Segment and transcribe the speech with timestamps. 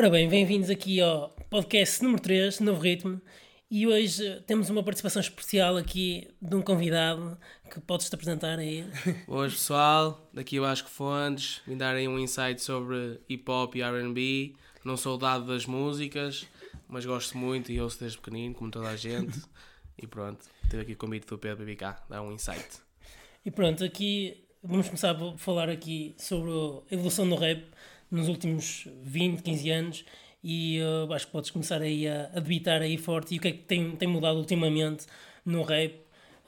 [0.00, 3.20] Ora bem, bem-vindos aqui ao podcast número 3, Novo Ritmo.
[3.70, 7.36] E hoje eh, temos uma participação especial aqui de um convidado
[7.70, 8.82] que podes-te apresentar aí.
[9.28, 13.76] Hoje, pessoal, daqui eu acho que Fontes, vim dar aí um insight sobre hip hop
[13.76, 14.56] e RB.
[14.86, 16.46] Não sou dado das músicas,
[16.88, 19.38] mas gosto muito e ouço desde pequenino, como toda a gente.
[20.02, 22.78] e pronto, teve aqui o convite do Pedro BBK, dar um insight.
[23.44, 27.66] E pronto, aqui vamos começar a falar aqui sobre a evolução do rap
[28.10, 30.04] nos últimos 20, 15 anos
[30.42, 33.48] e uh, acho que podes começar aí a, a debitar aí forte e o que
[33.48, 35.06] é que tem, tem mudado ultimamente
[35.44, 35.94] no rap,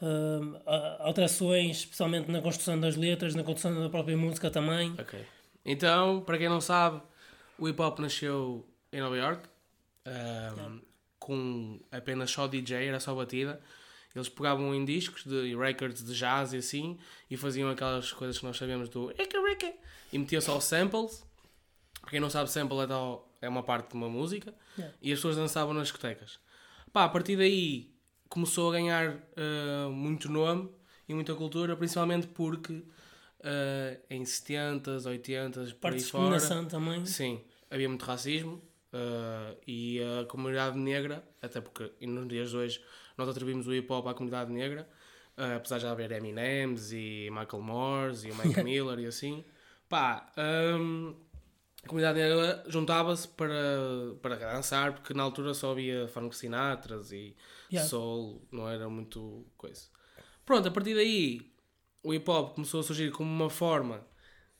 [0.00, 0.60] uh,
[1.00, 4.94] alterações, especialmente na construção das letras, na construção da própria música também.
[4.98, 5.20] Ok.
[5.64, 7.00] Então, para quem não sabe,
[7.58, 9.48] o hip hop nasceu em Nova York
[10.06, 10.80] um,
[11.18, 13.60] com apenas só DJ, era só batida.
[14.14, 16.98] Eles pegavam em discos de records de jazz e assim
[17.30, 19.10] e faziam aquelas coisas que nós sabemos do
[20.12, 21.24] e metiam só samples
[22.02, 24.94] para quem não sabe, sample é, tal, é uma parte de uma música yeah.
[25.00, 26.38] e as pessoas dançavam nas discotecas.
[26.92, 27.94] Pá, a partir daí
[28.28, 30.68] começou a ganhar uh, muito nome
[31.08, 36.40] e muita cultura, principalmente porque uh, em 70s, 80s, por aí fora.
[36.66, 37.06] também.
[37.06, 38.54] Sim, havia muito racismo
[38.92, 42.84] uh, e a comunidade negra, até porque nos dias de hoje
[43.16, 44.88] nós atribuímos o hip hop à comunidade negra,
[45.56, 49.44] apesar de já haver Eminems e Michael Moores e o Mike Miller e assim.
[49.88, 50.32] Pá,
[50.78, 51.14] um,
[51.84, 57.34] a comunidade negra juntava-se para, para dançar, porque na altura só havia Frank Sinatras e
[57.70, 57.88] yeah.
[57.88, 59.82] soul, não era muito coisa.
[60.44, 61.52] Pronto, a partir daí
[62.02, 64.00] o hip hop começou a surgir como uma forma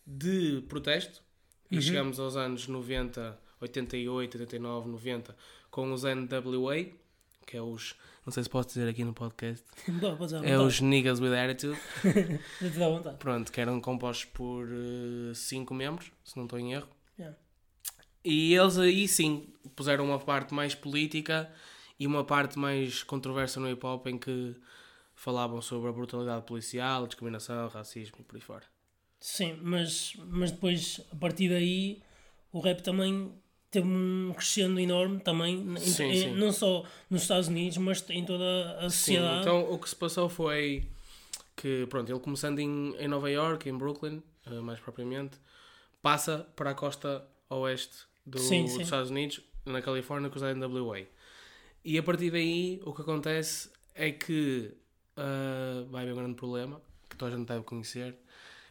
[0.06, 1.22] de protesto
[1.70, 1.78] uhum.
[1.78, 5.36] e chegamos aos anos 90, 88, 89, 90
[5.70, 6.86] com os NWA,
[7.46, 7.94] que é os.
[8.26, 9.64] Não sei se posso dizer aqui no podcast.
[10.44, 11.80] é os Niggas with Attitude.
[13.18, 14.68] Pronto, que eram compostos por
[15.34, 16.88] 5 uh, membros, se não estou em erro.
[18.24, 21.50] E eles aí sim puseram uma parte mais política
[21.98, 24.54] e uma parte mais controversa no hip hop em que
[25.14, 28.64] falavam sobre a brutalidade policial, discriminação, racismo e por aí fora.
[29.20, 32.02] Sim, mas, mas depois a partir daí
[32.52, 33.32] o rap também
[33.70, 36.34] teve um crescendo enorme também, sim, em, sim.
[36.34, 39.34] não só nos Estados Unidos, mas em toda a sociedade.
[39.34, 40.88] Sim, então o que se passou foi
[41.56, 45.38] que, pronto, ele começando em, em Nova York, em Brooklyn, eh, mais propriamente,
[46.02, 48.78] passa para a costa oeste do, sim, sim.
[48.78, 51.06] dos Estados Unidos, na Califórnia, com os NWA.
[51.84, 54.74] E a partir daí, o que acontece é que
[55.16, 58.16] uh, vai haver um grande problema, que toda a gente deve conhecer,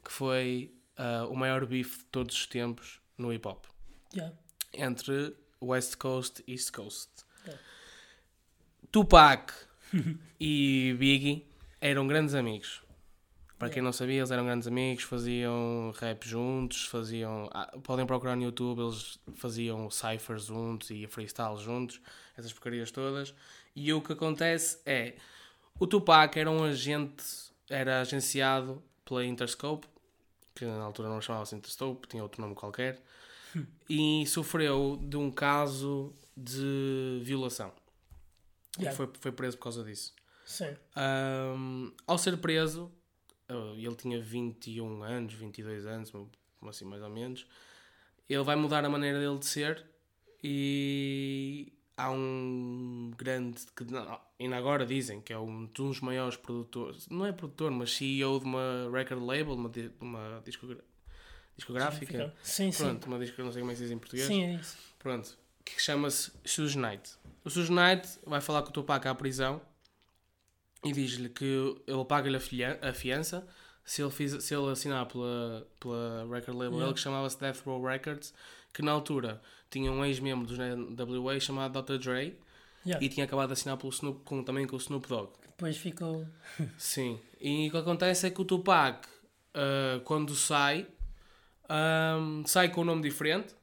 [0.04, 3.66] que foi uh, o maior bife de todos os tempos no hip hop.
[4.14, 4.36] Yeah.
[4.74, 7.10] Entre West Coast e East Coast.
[7.46, 7.62] Yeah.
[8.92, 9.54] Tupac
[10.40, 11.46] e Biggie
[11.80, 12.82] eram grandes amigos.
[13.62, 17.48] Para quem não sabia, eles eram grandes amigos, faziam rap juntos, faziam.
[17.54, 22.02] Ah, podem procurar no YouTube, eles faziam cyphers juntos e freestyle juntos,
[22.36, 23.36] essas porcarias todas.
[23.76, 25.14] E o que acontece é.
[25.80, 27.24] O Tupac era um agente,
[27.70, 29.88] era agenciado pela Interscope,
[30.56, 33.00] que na altura não chamava-se Interscope, tinha outro nome qualquer,
[33.88, 37.72] e sofreu de um caso de violação.
[38.80, 38.92] Yeah.
[38.92, 40.16] E foi, foi preso por causa disso.
[40.46, 40.76] Sim.
[40.98, 42.92] Um, ao ser preso,
[43.76, 46.12] ele tinha 21 anos, 22 anos,
[46.68, 47.46] assim mais ou menos.
[48.30, 49.86] Ele vai mudar a maneira dele de ser
[50.44, 53.86] e há um grande que
[54.40, 58.46] ainda agora dizem que é um dos maiores produtores, não é produtor, mas CEO de
[58.46, 60.84] uma record label, uma, uma discogra
[61.56, 62.34] discográfica.
[62.42, 63.10] Sim, Pronto, sim.
[63.10, 64.28] uma disco, não sei como é que se diz em português.
[64.28, 64.78] Sim, é isso.
[64.98, 67.12] Pronto, que chama-se Suge Knight.
[67.44, 69.62] O Suge Knight vai falar com o Tupac à prisão
[70.84, 73.48] e diz-lhe que ele paga-lhe a fiança
[73.84, 76.86] se ele, fiz, se ele assinar pela, pela record label yeah.
[76.86, 78.34] ele que chamava-se Death Row Records
[78.74, 81.98] que na altura tinha um ex-membro dos NWA chamado Dr.
[81.98, 82.38] Dre
[82.86, 83.04] yeah.
[83.04, 86.26] e tinha acabado de assinar pelo Snoop, com, também com o Snoop Dogg depois ficou
[86.78, 90.88] sim e o que acontece é que o Tupac uh, quando sai
[91.70, 93.54] um, sai com um nome diferente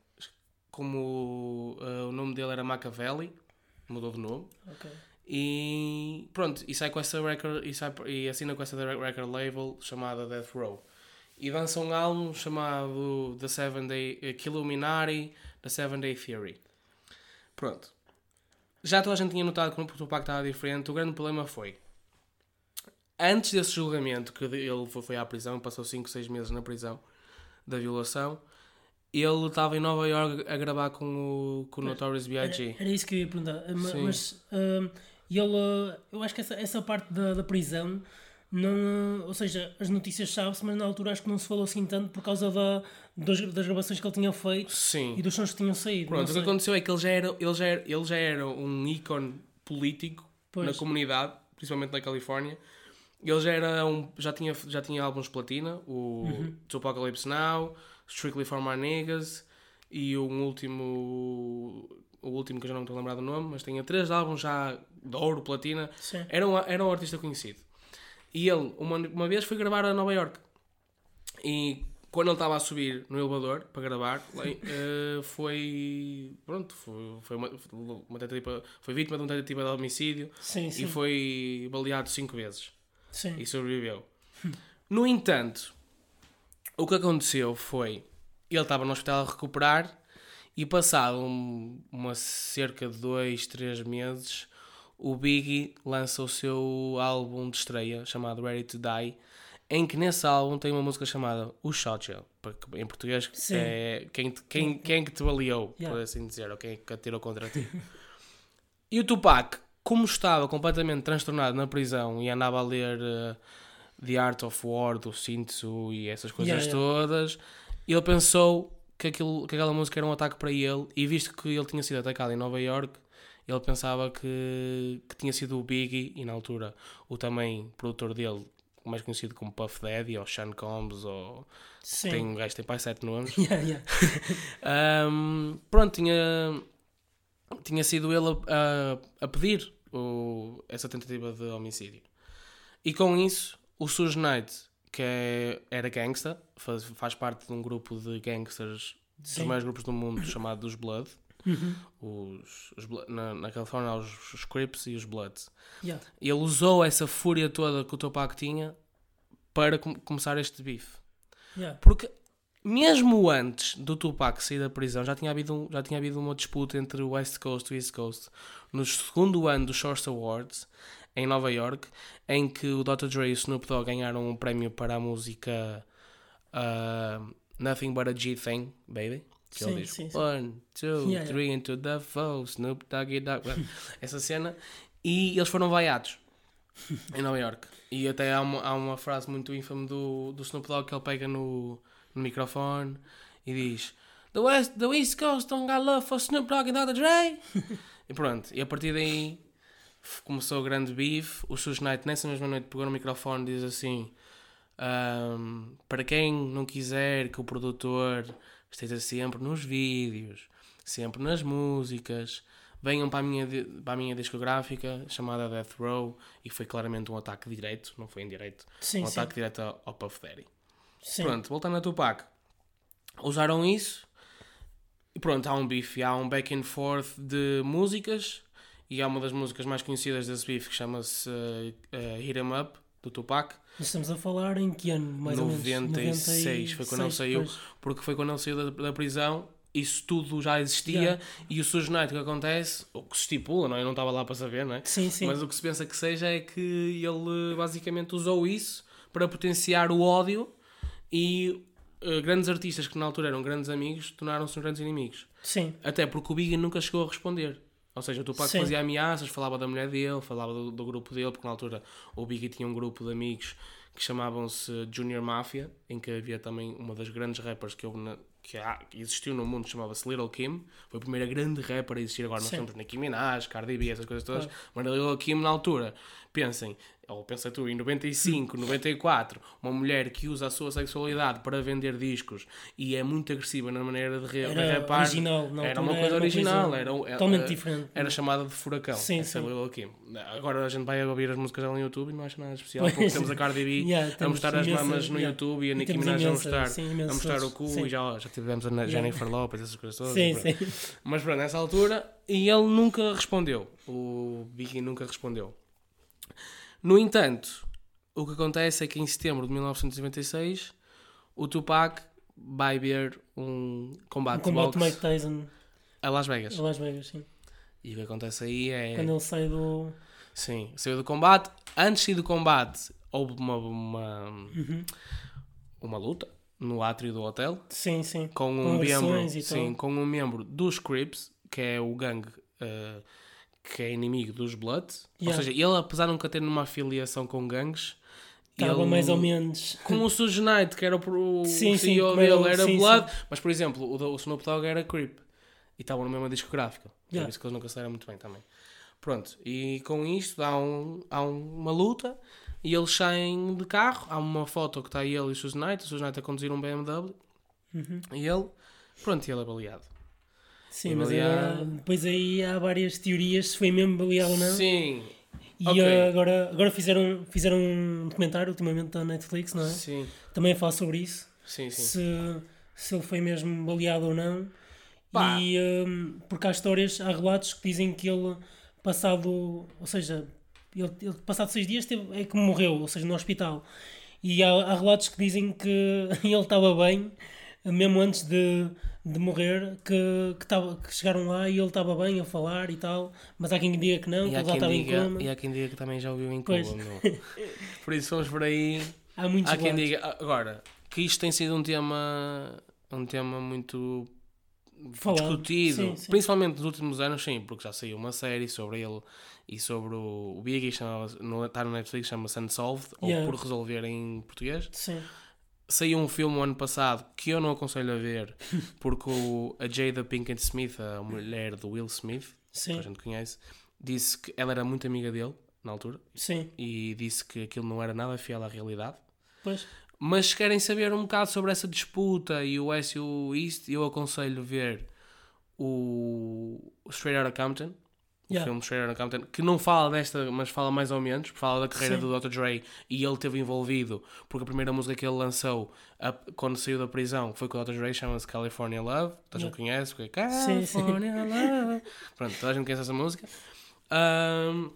[0.71, 3.33] como uh, o nome dele era Machiavelli
[3.89, 4.91] mudou de nome okay.
[5.29, 9.77] E pronto, e sai com essa record e, sai, e assina com essa record label
[9.81, 10.85] chamada Death Row.
[11.37, 16.61] E lança um álbum chamado The Seven Day uh, Killuminati, The Seven Day Theory.
[17.55, 17.93] Pronto.
[18.83, 20.91] Já toda a gente tinha notado que o Tupac estava diferente.
[20.91, 21.77] O grande problema foi
[23.19, 27.01] antes desse julgamento, que ele foi à prisão, passou 5, 6 meses na prisão
[27.67, 28.41] da violação,
[29.13, 32.71] ele estava em Nova York a gravar com o, com o Notorious B.I.G.
[32.71, 33.65] Era, era, isso que eu ia perguntar.
[33.67, 34.03] Sim.
[34.03, 34.91] Mas uh,
[35.31, 38.03] e ele, eu acho que essa, essa parte da, da prisão
[38.51, 41.85] não, ou seja, as notícias sabem-se, mas na altura acho que não se falou assim
[41.85, 42.83] tanto por causa da,
[43.15, 45.15] das, das gravações que ele tinha feito Sim.
[45.19, 46.09] e dos sons que tinham saído.
[46.09, 48.47] Pronto, o que aconteceu é que ele já era, ele já era, ele já era
[48.47, 49.35] um ícone
[49.67, 50.67] político Pois.
[50.67, 52.57] na comunidade, principalmente na Califórnia.
[53.23, 56.55] Ele já era um, já tinha, já tinha álbuns de platina, o Uhum.
[56.73, 57.77] Apocalypse Now,
[58.07, 59.45] Strictly for My Niggas
[59.91, 61.87] e um último,
[62.23, 64.11] o último que eu já não me estou a lembrar do nome, mas tinha três
[64.11, 65.91] álbuns já de ouro, platina.
[65.97, 66.25] Sim.
[66.29, 67.61] Era um, era um artista conhecido.
[68.33, 70.39] E ele, uma, uma vez, foi gravar a Nova York.
[71.45, 76.37] E quando ele estava a subir no elevador para gravar, eh, foi.
[76.45, 77.51] Pronto, foi, foi, uma,
[78.09, 80.85] uma tentativa, foi vítima de uma tentativa de homicídio Sim, sim.
[80.85, 82.73] e foi baleado cinco vezes
[83.11, 83.35] sim.
[83.39, 84.05] e sobreviveu.
[84.89, 85.75] No entanto,
[86.77, 88.05] o que aconteceu foi
[88.51, 89.99] ele estava no hospital a recuperar
[90.59, 94.47] e passado um- uma cerca de dois, três meses
[94.99, 99.17] o Biggie lança o seu álbum de estreia chamado Ready to Die
[99.71, 102.11] em que nesse álbum tem uma música chamada O Shot
[102.43, 103.55] porque em português Sim.
[103.57, 105.95] é quem, te- quem, quem que te baleou, Yeah.
[105.97, 107.67] por assim dizer, ou quem que atirou contra ti.
[108.91, 113.37] E o Tupac, como estava completamente transtornado na prisão e andava a ler eh,
[114.05, 117.07] The Art of War do Sun Tzu e essas coisas Yeah, yeah.
[117.07, 117.39] todas,
[117.87, 121.49] ele pensou que, aquilo, que aquela música era um ataque para ele e visto que
[121.51, 122.99] ele tinha sido atacado em Nova York,
[123.47, 126.75] ele pensava que, que tinha sido o Biggie e na altura
[127.09, 128.47] o também produtor dele,
[128.85, 131.47] mais conhecido como Puff Daddy ou Sean Combs ou
[131.83, 132.11] Sim.
[132.11, 133.85] tem um gajo que tem pai sete nomes Yeah, yeah.
[134.63, 136.63] Ahm, pronto, tinha,
[137.65, 142.03] tinha sido ele a, a- a pedir o- essa tentativa de homicídio.
[142.85, 144.53] E com isso, o Suge Knight,
[144.91, 149.45] que é- era gangsta, faz, faz parte de um grupo de gangsters, dos Sim.
[149.45, 151.09] maiores grupos do mundo, chamado os Blood.
[151.47, 151.75] Uhum.
[152.01, 155.49] Os, os na, na Califórnia há os, os Crips e os Bloods.
[155.85, 156.05] Yeah.
[156.21, 158.77] Ele usou essa fúria toda que o Tupac tinha
[159.55, 160.99] para com- começar este bife.
[161.57, 161.79] Yeah.
[161.81, 162.11] Porque
[162.65, 166.77] mesmo antes do Tupac sair da prisão, já tinha havido, já tinha havido uma disputa
[166.77, 168.29] entre o West Coast e o East Coast
[168.73, 170.67] no segundo ano dos Source Awards
[171.17, 171.89] em Nova York,
[172.29, 173.07] em que o Dr.
[173.07, 175.85] Dre e o Snoop Dogg ganharam um prémio para a música
[176.53, 177.21] ah,
[177.59, 179.25] Nothing But a G Thing, Baby.
[179.51, 180.19] Que ele Sim, diz sim, sim.
[180.19, 183.45] One, two, Yeah, three into the foe, Snoop Doggy Dogg.
[184.01, 184.57] Essa cena.
[185.03, 186.19] E eles foram vaiados
[187.15, 187.67] em Nova York.
[187.91, 191.03] E até há uma, há uma frase muito ínfame do, do Snoop Dogg que ele
[191.03, 191.81] pega no,
[192.15, 192.99] no microfone
[193.47, 193.95] e diz
[194.35, 196.93] The West, the East Coast don't got love for Snoop Dogg and Dr.
[196.93, 197.39] Dre.
[198.09, 199.39] e pronto, e a partir daí
[200.25, 201.45] começou o grande beef.
[201.49, 204.11] O Suge Knight nessa mesma noite pegou no microfone e diz assim
[204.77, 208.25] "Ahm, para quem não quiser que o produtor
[208.71, 210.49] esteja sempre nos vídeos,
[210.85, 212.43] sempre nas músicas,
[212.83, 213.47] venham para a minha,
[213.85, 218.23] para a minha discográfica chamada Death Row e foi claramente um ataque direto, não foi
[218.23, 219.19] indireto, Sim, um sim.
[219.19, 220.47] ataque direto ao, ao Puff Daddy.
[221.03, 221.25] Sim.
[221.25, 222.25] Pronto, voltando a Tupac.
[223.23, 224.07] Usaram isso
[225.15, 228.43] e pronto, há um bife, há um back and forth de músicas
[228.91, 232.61] e há uma das músicas mais conhecidas desse bife que chama-se uh, uh, Hit 'em
[232.61, 235.13] Up, do Tupac, Mas Estamos a falar em que ano?
[235.13, 235.63] Mais ou menos?
[235.65, 240.03] 96, foi quando ele 96, saiu, porque foi quando ele saiu da, da prisão, isso
[240.05, 241.23] tudo já existia Yeah.
[241.49, 243.81] e o Suge Knight, o que acontece, o que se estipula, não é?
[243.81, 244.83] Eu não estava lá para saber, não é?
[244.85, 245.27] Sim, sim.
[245.27, 249.93] Mas o que se pensa que seja é que ele basicamente usou isso para potenciar
[249.93, 250.49] o ódio
[251.13, 251.63] e
[252.01, 255.27] eh, grandes artistas que na altura eram grandes amigos tornaram-se grandes inimigos.
[255.43, 255.75] Sim.
[255.85, 257.61] Até porque o Biggie nunca chegou a responder.
[257.99, 258.61] Ou seja, o Tupac Sim.
[258.61, 261.83] fazia ameaças, falava da mulher dele, falava do, do grupo dele, porque na altura
[262.17, 263.55] o Biggie tinha um grupo de amigos
[263.95, 268.17] que chamavam-se Junior Mafia, em que havia também uma das grandes rappers que, houve na-
[268.43, 270.65] que, há- que existiu no mundo, chamava-se Little Kim.
[270.89, 272.25] Foi a primeira grande rapper a existir.
[272.25, 272.57] Agora nós Sim.
[272.59, 274.47] temos Nicki Minaj, Cardi B, essas coisas todas.
[274.47, 274.61] Claro.
[274.75, 275.95] Mas a Little Kim, na altura,
[276.33, 276.77] pensem,
[277.09, 281.97] ou pensa tu, em 95, 94, uma mulher que usa a sua sexualidade para vender
[281.97, 282.47] discos
[282.77, 285.01] e é muito agressiva na maneira de, re, Era rapar.
[285.01, 287.89] original, na era uma coisa era uma original, coisa era, totalmente era- diferente.
[287.95, 288.95] Era chamada de furacão.
[288.95, 289.69] Sim, essa sim.
[289.73, 289.89] Kim.
[290.37, 292.85] Agora a gente vai ouvir as músicas dela no YouTube e não acha nada especial.
[292.85, 292.95] Pois.
[292.95, 295.31] Porque temos a Cardi B Yeah, a mostrar as mamas no yeah.
[295.31, 297.87] YouTube e a Nicki Minaj a mostrar, sim, a mostrar o cu sim.
[297.87, 300.13] e já, já tivemos a Jennifer Lopez, essas coisas todas.
[300.13, 300.55] Sim, sim.
[301.03, 303.67] Mas pronto, nessa altura, e ele nunca respondeu.
[303.87, 305.55] O Biggie nunca respondeu.
[306.83, 307.67] No entanto,
[308.15, 310.73] o que acontece é que em setembro de 1996,
[311.35, 312.03] o Tupac
[312.37, 315.45] vai ver um combate, Um combate de Mike Tyson
[316.03, 316.59] a Las Vegas.
[316.59, 317.25] a Las Vegas, sim.
[317.83, 318.95] E o que acontece aí é.
[318.97, 319.93] Quando ele sai do.
[320.35, 321.51] Sim, saiu do combate.
[321.77, 324.85] Antes de sair do combate, houve uma, uma, Uhum.
[325.81, 326.29] uma luta
[326.61, 328.29] no átrio do hotel Sim, sim.
[328.29, 332.29] com Com um membro, sim, com um membro dos Crips, que é o gangue
[332.61, 333.01] eh,
[333.63, 335.09] que é inimigo dos Bloods.
[335.21, 335.43] Ou Yeah.
[335.43, 337.97] seja, ele apesar de nunca ter uma afiliação com gangues,
[338.61, 339.79] Estava mais ou menos.
[339.85, 343.11] Como o Suge Knight, que era o, sim, o CEO sim, dele, era sim, Blood,
[343.31, 345.19] mas por exemplo, o, o Snoop Dogg era Creep
[345.79, 346.91] e estavam na mesma discográfica.
[347.13, 347.25] Yeah.
[347.25, 348.43] Por isso que eles nunca saíram muito bem também.
[349.01, 352.19] Pronto, e com isto há, um, há uma luta
[352.65, 354.09] e eles saem de carro.
[354.11, 356.51] Há uma foto que está ele e o Suge Knight, o Suge Knight a conduzir
[356.51, 357.15] um BMW
[357.73, 358.01] uhum.
[358.13, 358.47] e ele,
[359.05, 359.85] pronto, e ele é baleado.
[360.71, 364.55] Sim, mas agora, depois aí há várias teorias se foi mesmo baleado ou não.
[364.55, 365.03] Sim.
[365.61, 366.03] E okay.
[366.09, 369.71] agora, agora fizeram, fizeram um documentário ultimamente da Netflix, não é?
[369.71, 370.07] Sim.
[370.33, 371.29] Também a falar sobre isso.
[371.45, 371.83] Sim, sim.
[371.83, 372.43] Se,
[372.77, 374.49] se ele foi mesmo baleado ou não.
[375.11, 375.41] Pá.
[375.41, 378.37] E um, porque há histórias, há relatos que dizem que ele
[378.83, 380.29] passado, ou seja,
[380.77, 383.65] ele, ele passado seis dias teve, é que morreu, ou seja, no hospital.
[384.23, 385.69] E há, há relatos que dizem que
[386.23, 387.11] ele estava bem,
[387.65, 388.69] mesmo antes de,
[389.13, 392.77] de morrer, que, que, tava, que chegaram lá e ele estava bem a falar e
[392.77, 395.23] tal, mas há quem diga que não, e que ele já estava em coma.
[395.23, 396.59] E há quem diga que também já ouviu em coma,
[397.85, 398.83] Por isso vamos por aí.
[399.17, 402.63] Há muitos Há quem diga, agora, que isto tem sido um tema,
[402.93, 404.07] um tema muito
[404.93, 405.21] Falado.
[405.21, 406.11] discutido, sim, sim.
[406.11, 409.01] principalmente nos últimos anos, sim, porque já saiu uma série sobre ele
[409.49, 410.73] e sobre o, o Biggie,
[411.21, 413.25] no, está no Netflix, chama-se Unsolved, yeah.
[413.25, 414.69] ou Por Resolver em português.
[414.73, 415.01] Sim.
[415.69, 418.35] Saiu um filme o ano passado que eu não aconselho a ver,
[418.81, 422.75] porque o, a Jada Pinkett Smith, a mulher do Will Smith, sim.
[422.75, 423.39] que a gente conhece,
[423.79, 426.51] disse que ela era muito amiga dele na altura sim.
[426.57, 428.97] e disse que aquilo não era nada fiel à realidade.
[429.45, 429.67] Pois.
[429.99, 433.69] Mas se querem saber um bocado sobre essa disputa e o West e o East,
[433.69, 434.87] eu aconselho ver
[435.59, 437.75] o Straight Outta Compton,
[438.31, 438.43] yeah.
[438.43, 441.61] o filme Straight Outta Compton, que não fala desta, mas fala mais ou menos, fala
[441.61, 442.01] da carreira Sim.
[442.01, 442.29] do Dr.
[442.29, 446.79] Dre e ele teve envolvido, porque a primeira música que ele lançou a, quando saiu
[446.79, 447.73] da prisão foi com o Dr.
[447.73, 451.83] Dre, chama-se California Love, toda a gente conhece, porque California sim, Love.
[452.17, 453.29] Pronto, toda a gente conhece essa música.
[453.91, 454.71] Um,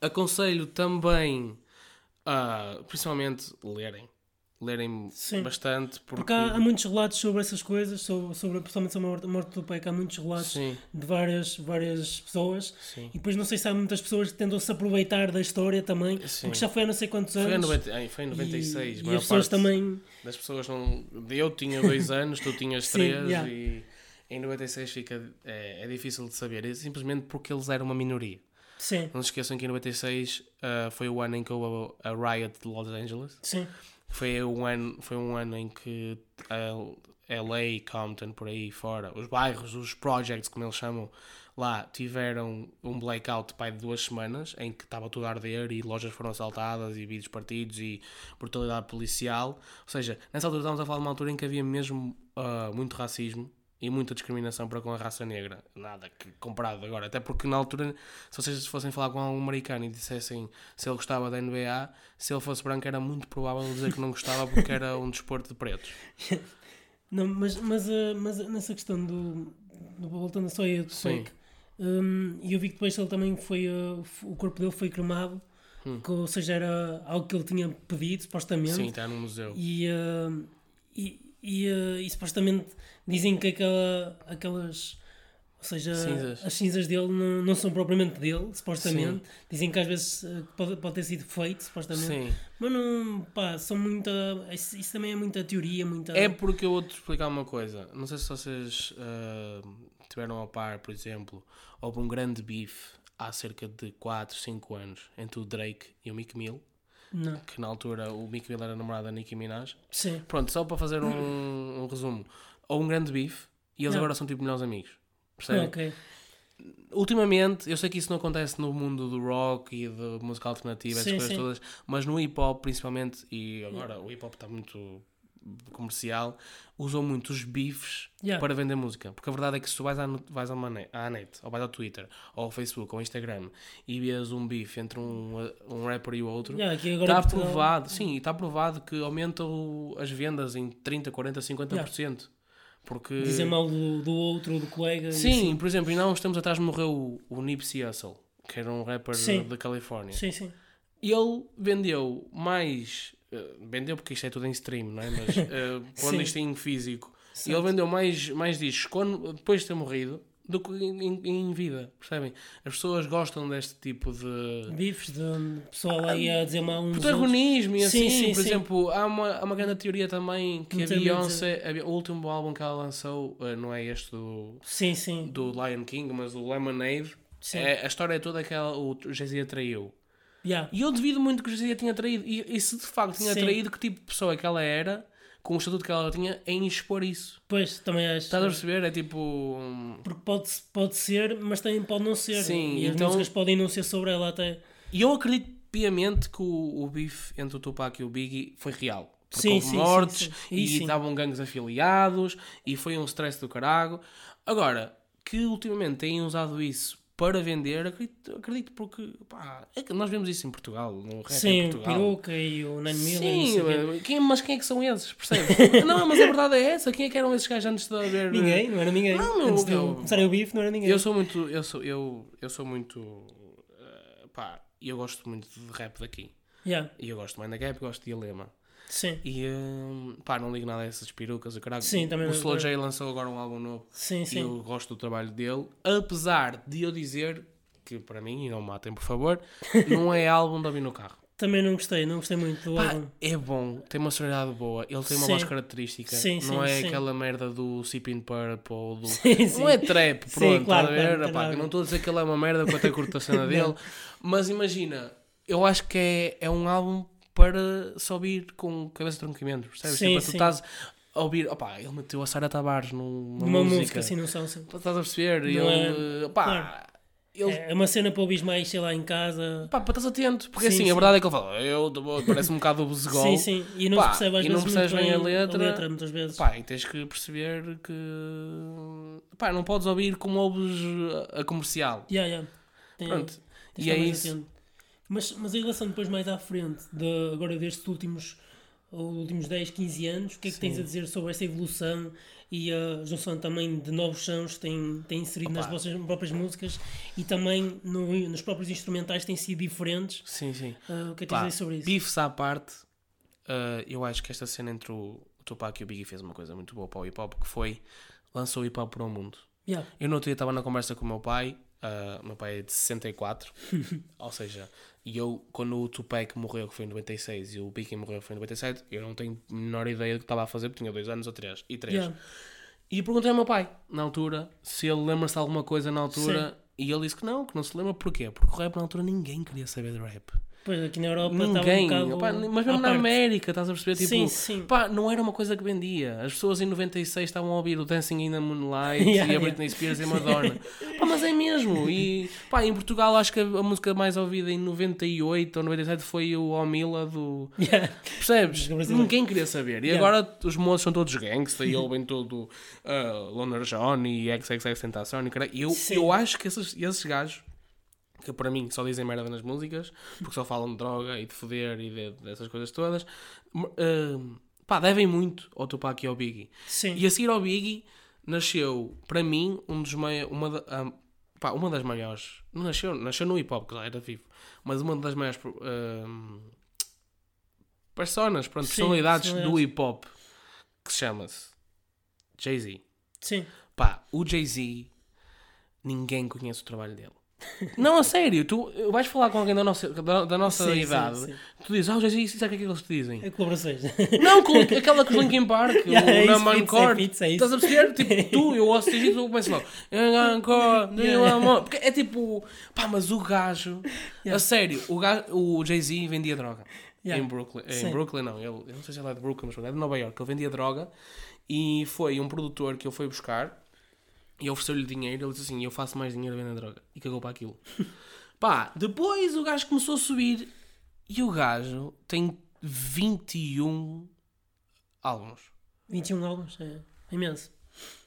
[0.00, 1.58] aconselho também,
[2.26, 4.08] uh, principalmente, lerem
[4.60, 5.42] lerem Sim.
[5.42, 6.00] bastante.
[6.00, 9.54] Porque, porque há, há, muitos relatos sobre essas coisas, sobre, sobre, principalmente sobre a morte
[9.54, 10.76] do Peck, há muitos relatos Sim.
[10.92, 12.74] de várias, várias pessoas.
[12.80, 13.10] Sim.
[13.12, 16.18] E depois não sei se há muitas pessoas que tentam se aproveitar da história também,
[16.18, 17.66] porque já foi há não sei quantos anos.
[17.66, 20.00] Foi em, 90, foi em 96, e, e as pessoas também.
[20.24, 21.04] Das pessoas não.
[21.28, 23.48] Eu tinha dois anos, tu tinhas três yeah.
[23.48, 23.84] e
[24.28, 28.40] em 96 fica, é, é difícil de saber, é simplesmente porque eles eram uma minoria.
[28.78, 29.10] Sim.
[29.14, 32.34] Não se esqueçam que em 96 uh, foi o ano em que houve a, a
[32.34, 33.38] riot de Los Angeles.
[33.42, 33.66] Sim.
[34.08, 39.26] Foi um ano, foi um ano em que a LA, Compton, por aí fora, os
[39.26, 41.10] bairros, os projects, como eles chamam,
[41.56, 45.82] lá tiveram um blackout pai, de duas semanas em que estava tudo a arder e
[45.82, 48.00] lojas foram assaltadas e vídeos partidos e
[48.38, 49.58] brutalidade policial.
[49.82, 52.74] Ou seja, nessa altura estávamos a falar de uma altura em que havia mesmo uh,
[52.74, 55.62] muito racismo e muita discriminação para com a raça negra.
[55.74, 57.06] Nada que comparado agora.
[57.06, 57.94] Até porque na altura,
[58.30, 62.32] se vocês fossem falar com algum americano e dissessem se ele gostava da NBA, se
[62.32, 65.54] ele fosse branco era muito provável dizer que não gostava porque era um desporto de
[65.54, 65.90] pretos.
[67.10, 69.52] não, mas, mas, uh, mas nessa questão do,
[69.98, 71.30] do voltando só aí do Fake,
[71.78, 75.40] um, eu vi que depois ele também foi, uh, o corpo dele foi cremado.
[75.84, 76.00] Hum.
[76.00, 78.74] Que, ou seja, era algo que ele tinha pedido, supostamente.
[78.74, 79.52] Sim, está no museu.
[79.54, 80.44] E, uh,
[80.96, 81.66] e, e,
[82.00, 82.66] e supostamente
[83.06, 84.98] dizem que aquela, aquelas.
[85.58, 86.44] Ou seja, cinzas.
[86.44, 89.24] as cinzas dele não, não são propriamente dele, supostamente.
[89.24, 89.32] Sim.
[89.50, 92.06] Dizem que às vezes eh, pode, pode ter sido feito, supostamente.
[92.06, 92.32] Sim.
[92.60, 94.10] Mas não, pá, são muita.
[94.52, 96.12] Isso, isso, também é muita teoria, muita.
[96.16, 97.88] É porque eu vou-te explicar uma coisa.
[97.94, 99.76] Não sei se vocês uh,
[100.08, 101.44] tiveram a par, por exemplo,
[101.80, 106.14] houve um grande bife há cerca de 4, 5 anos entre o Drake e o
[106.14, 106.60] Mick Mill.
[107.12, 107.36] Não.
[107.40, 109.76] Que na altura o Mick Mill era namorado da Nicki Minaj.
[109.90, 110.22] Sim.
[110.26, 112.24] Pronto, só para fazer um, um resumo
[112.68, 113.46] ou um grande bife
[113.78, 114.00] e eles não.
[114.00, 114.90] agora são tipo melhores amigos.
[115.36, 115.68] Percebem?
[115.68, 115.92] Okay.
[116.90, 120.98] Ultimamente, eu sei que isso não acontece no mundo do rock e da música alternativa,
[120.98, 121.36] essas coisas sim.
[121.36, 125.02] todas, mas no hip hop principalmente, e agora o hip hop está muito
[125.72, 126.36] comercial,
[126.78, 128.40] usam muito os bifes yeah.
[128.40, 129.12] para vender música.
[129.12, 131.50] Porque a verdade é que se tu vais à, vais à, net, à net, ou
[131.50, 133.48] vais ao Twitter, ou ao Facebook, ou ao Instagram,
[133.86, 138.16] e vês um bife entre um, um rapper e o outro, yeah, está provado, sim,
[138.16, 139.42] está provado que aumenta
[139.98, 141.98] as vendas em 30, 40, 50%.
[141.98, 142.16] Yeah.
[142.84, 143.20] Porque...
[143.22, 145.10] Dizer mal do, do outro, do colega.
[145.10, 145.56] Sim, assim.
[145.56, 148.14] por exemplo, e não uns tempos atrás morreu o, o Nipsey Hussle,
[148.48, 149.14] que era um rapper
[149.48, 150.12] da Califórnia.
[150.12, 150.52] Sim, sim.
[151.02, 153.15] Ele vendeu mais.
[153.32, 155.10] Uh, vendeu porque isto é tudo em stream, não é?
[155.10, 157.12] Mas uh, quando isto é em físico.
[157.46, 161.52] E ele vendeu mais, mais discos quando, depois de ter morrido do que em, em,
[161.52, 162.32] vida, percebem?
[162.64, 164.70] As pessoas gostam deste tipo de.
[164.72, 168.48] Bifes, de pessoal aí a dizer mal uns Protagonismo e assim, sim, sim, por sim.
[168.48, 172.54] exemplo, há uma, há uma grande teoria também que a Beyoncé, a, o último álbum
[172.54, 174.58] que ela lançou, uh, não é este do.
[174.62, 175.26] Sim, sim.
[175.26, 177.16] Do Lion King, mas o Lemonade.
[177.40, 177.58] Sim.
[177.58, 179.92] É, a história é toda que ela, o Jay-Z atraiu.
[180.46, 180.68] Yeah.
[180.72, 182.24] E eu devido muito que Jay-Z tinha traído.
[182.26, 183.40] E, e se de facto tinha Sim.
[183.40, 185.04] traído, que tipo de pessoa é que ela era,
[185.42, 187.40] com o estatuto que ela tinha, em expor isso.
[187.48, 188.26] Pois, também acho.
[188.26, 188.84] Estás a perceber?
[188.84, 189.18] É tipo.
[189.60, 192.42] hum, Porque pode, pode ser, mas também pode não ser.
[192.42, 194.60] Sim, e as então- músicas podem não ser sobre ela até.
[194.92, 198.72] E eu acredito piamente que o, o bife entre o Tupac e o Biggie foi
[198.72, 199.12] real.
[199.28, 200.54] Porque Sim, houve sim, sim, mortes sim.
[200.54, 200.80] e E sim.
[200.82, 204.00] estavam gangues afiliados e foi um stress do carago.
[204.46, 210.28] Agora, que ultimamente têm usado isso para vender, acredito, acredito porque pá, é nós vemos
[210.28, 211.94] isso em Portugal, no rap em Sim, o Portugal.
[211.94, 215.12] Peruca e o não Sim, mas quem, mas quem é que são esses?
[215.14, 215.56] Percebes?
[215.86, 216.92] não, mas a verdade é essa.
[216.92, 218.30] Quem é que eram esses gajos antes de haver.
[218.30, 219.16] Ninguém, não era ninguém.
[219.16, 220.90] Não, meu, Antes de eu- começarem o bife, não era ninguém.
[220.90, 221.48] Eu sou muito.
[221.48, 223.26] Eu sou, eu, eu sou muito.
[223.80, 226.30] eh, pá, eu gosto muito de rap daqui.
[226.66, 228.50] Yeah, E eu gosto mais da Gap, gosto de Dilema.
[228.88, 231.56] Sim, E hum, pá, não ligo nada a essas perucas.
[231.56, 231.82] O, caralho.
[231.82, 234.40] Sim, também o não- Slow J lançou agora um álbum novo sim, e sim.
[234.40, 235.66] eu gosto do trabalho dele.
[235.82, 237.44] Apesar de eu dizer
[237.84, 239.40] que para mim, e não matem por favor,
[239.88, 241.16] não é álbum ouvir no carro.
[241.36, 243.06] Também não gostei, não gostei muito do Pá, álbum.
[243.20, 245.32] é bom, tem uma sonoridade boa, ele tem uma Sim.
[245.32, 246.86] voz característica, Sim, não sim, é sim.
[246.86, 249.06] aquela merda do Sipping Purple, do...
[249.06, 249.60] Sim, sim.
[249.60, 251.18] não é trap, pronto, claro, a claro, ver?
[251.18, 251.64] não não ver.
[251.66, 253.74] estou a dizer que ele é uma merda, eu até curto a cena dele,
[254.22, 255.12] mas imagina,
[255.46, 257.04] eu acho que é, é um álbum
[257.36, 259.98] para se ouvir com cabeça de troncamento, percebes?
[259.98, 260.26] Sim, tipo, sim.
[260.32, 260.62] tu estás
[261.14, 264.26] a ouvir, opá, ele meteu a Sara Tavares num- numa, Uma música, música, assim, não
[264.26, 264.48] são.
[264.48, 264.64] Sim.
[264.68, 265.42] Tu estás a perceber?
[265.42, 266.86] Não ele, opá, claro.
[267.34, 269.68] ele É uma cena para ouvir mais, sei lá, em casa.
[269.70, 270.90] Pá, para estás atento, porque Sim, assim, sim.
[270.90, 271.90] a verdade é que ele fala, eu
[272.26, 273.22] parece um bocado o.
[273.22, 273.66] Sim, sim.
[273.76, 275.88] E não Pá, se percebe às e não percebes bem a bem letra.
[275.88, 276.36] muitas vezes.
[276.36, 277.92] Pá, e tens que perceber que
[279.38, 280.80] pá, não podes ouvir como ouves
[281.34, 282.04] a a comercial.
[282.10, 282.48] Yeah, yeah.
[282.98, 283.40] Tem- Pronto.
[283.78, 284.28] E é isso.
[284.28, 284.46] atento.
[285.08, 288.36] Mas, mas em relação depois mais à frente, de, agora destes últimos,
[288.90, 290.80] últimos 10, 15 anos, o que é que tens Sim.
[290.80, 292.12] a dizer sobre essa evolução
[292.50, 295.72] e a junção também de novos sons que têm, têm inserido nas Opa.
[295.72, 296.78] vossas próprias músicas
[297.16, 300.22] e também no- nos próprios instrumentais têm sido diferentes?
[300.26, 300.74] Sim, sim.
[300.88, 301.86] Ah, o que é que tens a dizer sobre isso?
[301.86, 302.74] bifes à parte,
[303.48, 306.34] ah, eu acho que esta cena entre o, o Tupac e o Biggie fez uma
[306.34, 307.80] coisa muito boa para o hip hop, que foi
[308.34, 309.38] lançou o hip hop para o mundo.
[309.68, 309.88] Yeah.
[309.98, 311.56] Eu no outro dia estava na conversa com o meu pai,
[312.22, 313.52] o meu pai é de 64,
[314.18, 314.70] ou seja,
[315.06, 318.26] e eu, quando o Tupac morreu, que foi em 96, e o Biggie morreu, que
[318.26, 320.78] foi em 97, eu não tenho a menor ideia do que estava a fazer, porque
[320.82, 321.94] tinha dois anos ou três, e três.
[321.94, 322.16] Yeah.
[322.90, 326.58] E perguntei ao meu pai, na altura, se ele lembra-se de alguma coisa na altura,
[326.76, 328.32] e ele disse que não, que não se lembra, porquê?
[328.32, 330.32] Porque o rap na altura ninguém queria saber de rap.
[330.66, 332.98] Pois aqui na Europa Ninguém, estava um bocado mas mesmo na parte.
[332.98, 333.96] América, estás a perceber?
[333.96, 334.62] Tipo, Sim, sim.
[334.62, 336.20] Pá, não era uma coisa que vendia.
[336.22, 339.24] As pessoas em 96 estavam a ouvir o Dancing in the Moonlight Yeah, e a
[339.26, 339.38] yeah.
[339.38, 340.56] Britney Spears e a Madonna.
[340.98, 341.88] pá, mas é mesmo.
[341.88, 346.02] E pá, em Portugal acho que a, a música mais ouvida em 98 ou 97
[346.02, 347.48] foi o Omila do.
[347.66, 347.88] Yeah.
[348.16, 348.68] Percebes?
[348.88, 349.84] Ninguém queria saber.
[349.84, 352.48] E agora os moços são todos gangsta e ouvem todo
[352.84, 355.50] uh, Loner John e XXX Tentação e caralho.
[355.52, 355.94] E eu, Sim.
[355.94, 357.42] eu acho que esses, esses gajos
[358.26, 361.32] que para mim só dizem merda nas músicas, porque só falam de droga e de
[361.34, 363.04] foder e de- dessas coisas todas,
[363.54, 366.50] uh, pá, devem muito ao Tupac e ao Biggie.
[366.66, 366.94] Sim.
[366.96, 367.84] E a seguir ao Biggie
[368.26, 370.92] nasceu, para mim, um dos mai- uma, da- ah,
[371.40, 372.42] pá, uma das maiores.
[372.52, 374.24] Não nasceu, nasceu no hip hop, que já era vivo,
[374.64, 376.38] mas uma das maiores ah,
[377.94, 380.04] personas, pronto, Sim, personalidades do hip hop
[380.84, 381.48] que se chama-se
[382.38, 382.80] Jay-Z.
[383.20, 383.46] Sim.
[383.74, 384.86] Pá, o Jay-Z,
[385.82, 387.12] ninguém conhece o trabalho dele.
[387.76, 390.80] Não, a sério, tu vais falar com alguém da nossa, da, da nossa Sim, sim,
[390.80, 391.34] idade, sim.
[391.66, 393.20] tu dizes, ah, o Jay-Z, sabe o que é que eles te dizem?
[393.22, 393.82] É colaborações.
[394.22, 397.02] Não, com aquela com os Linkin Park, Yeah, é o isso, Naman é Core.
[397.02, 397.24] é isso.
[397.24, 397.92] Estás a perceber?
[397.94, 399.64] Tipo, tu, eu ouço Jay-Z, tu começas logo.
[399.92, 401.60] Yeah.
[401.62, 402.42] Porque é tipo,
[402.74, 403.82] pá, mas o gajo,
[404.26, 406.64] a sério, o, gajo, o Jay-Z vendia droga.
[407.04, 407.22] Yeah.
[407.22, 407.90] Em Brooklyn, em Sim.
[407.90, 409.96] Brooklyn não, ele, eu não sei se ele é de Brooklyn, mas é de Nova
[409.96, 410.20] York.
[410.20, 410.88] Ele vendia droga
[411.48, 413.64] e foi um produtor que ele foi buscar
[414.40, 415.26] e ofereceu-lhe dinheiro.
[415.26, 416.82] Ele disse assim: Eu faço mais dinheiro vendendo droga.
[416.94, 417.58] E cagou para aquilo.
[418.38, 420.48] Pá, depois o gajo começou a subir
[421.08, 424.06] e o gajo tem 21
[425.02, 425.40] álbuns.
[425.88, 427.50] 21 álbuns, é imenso.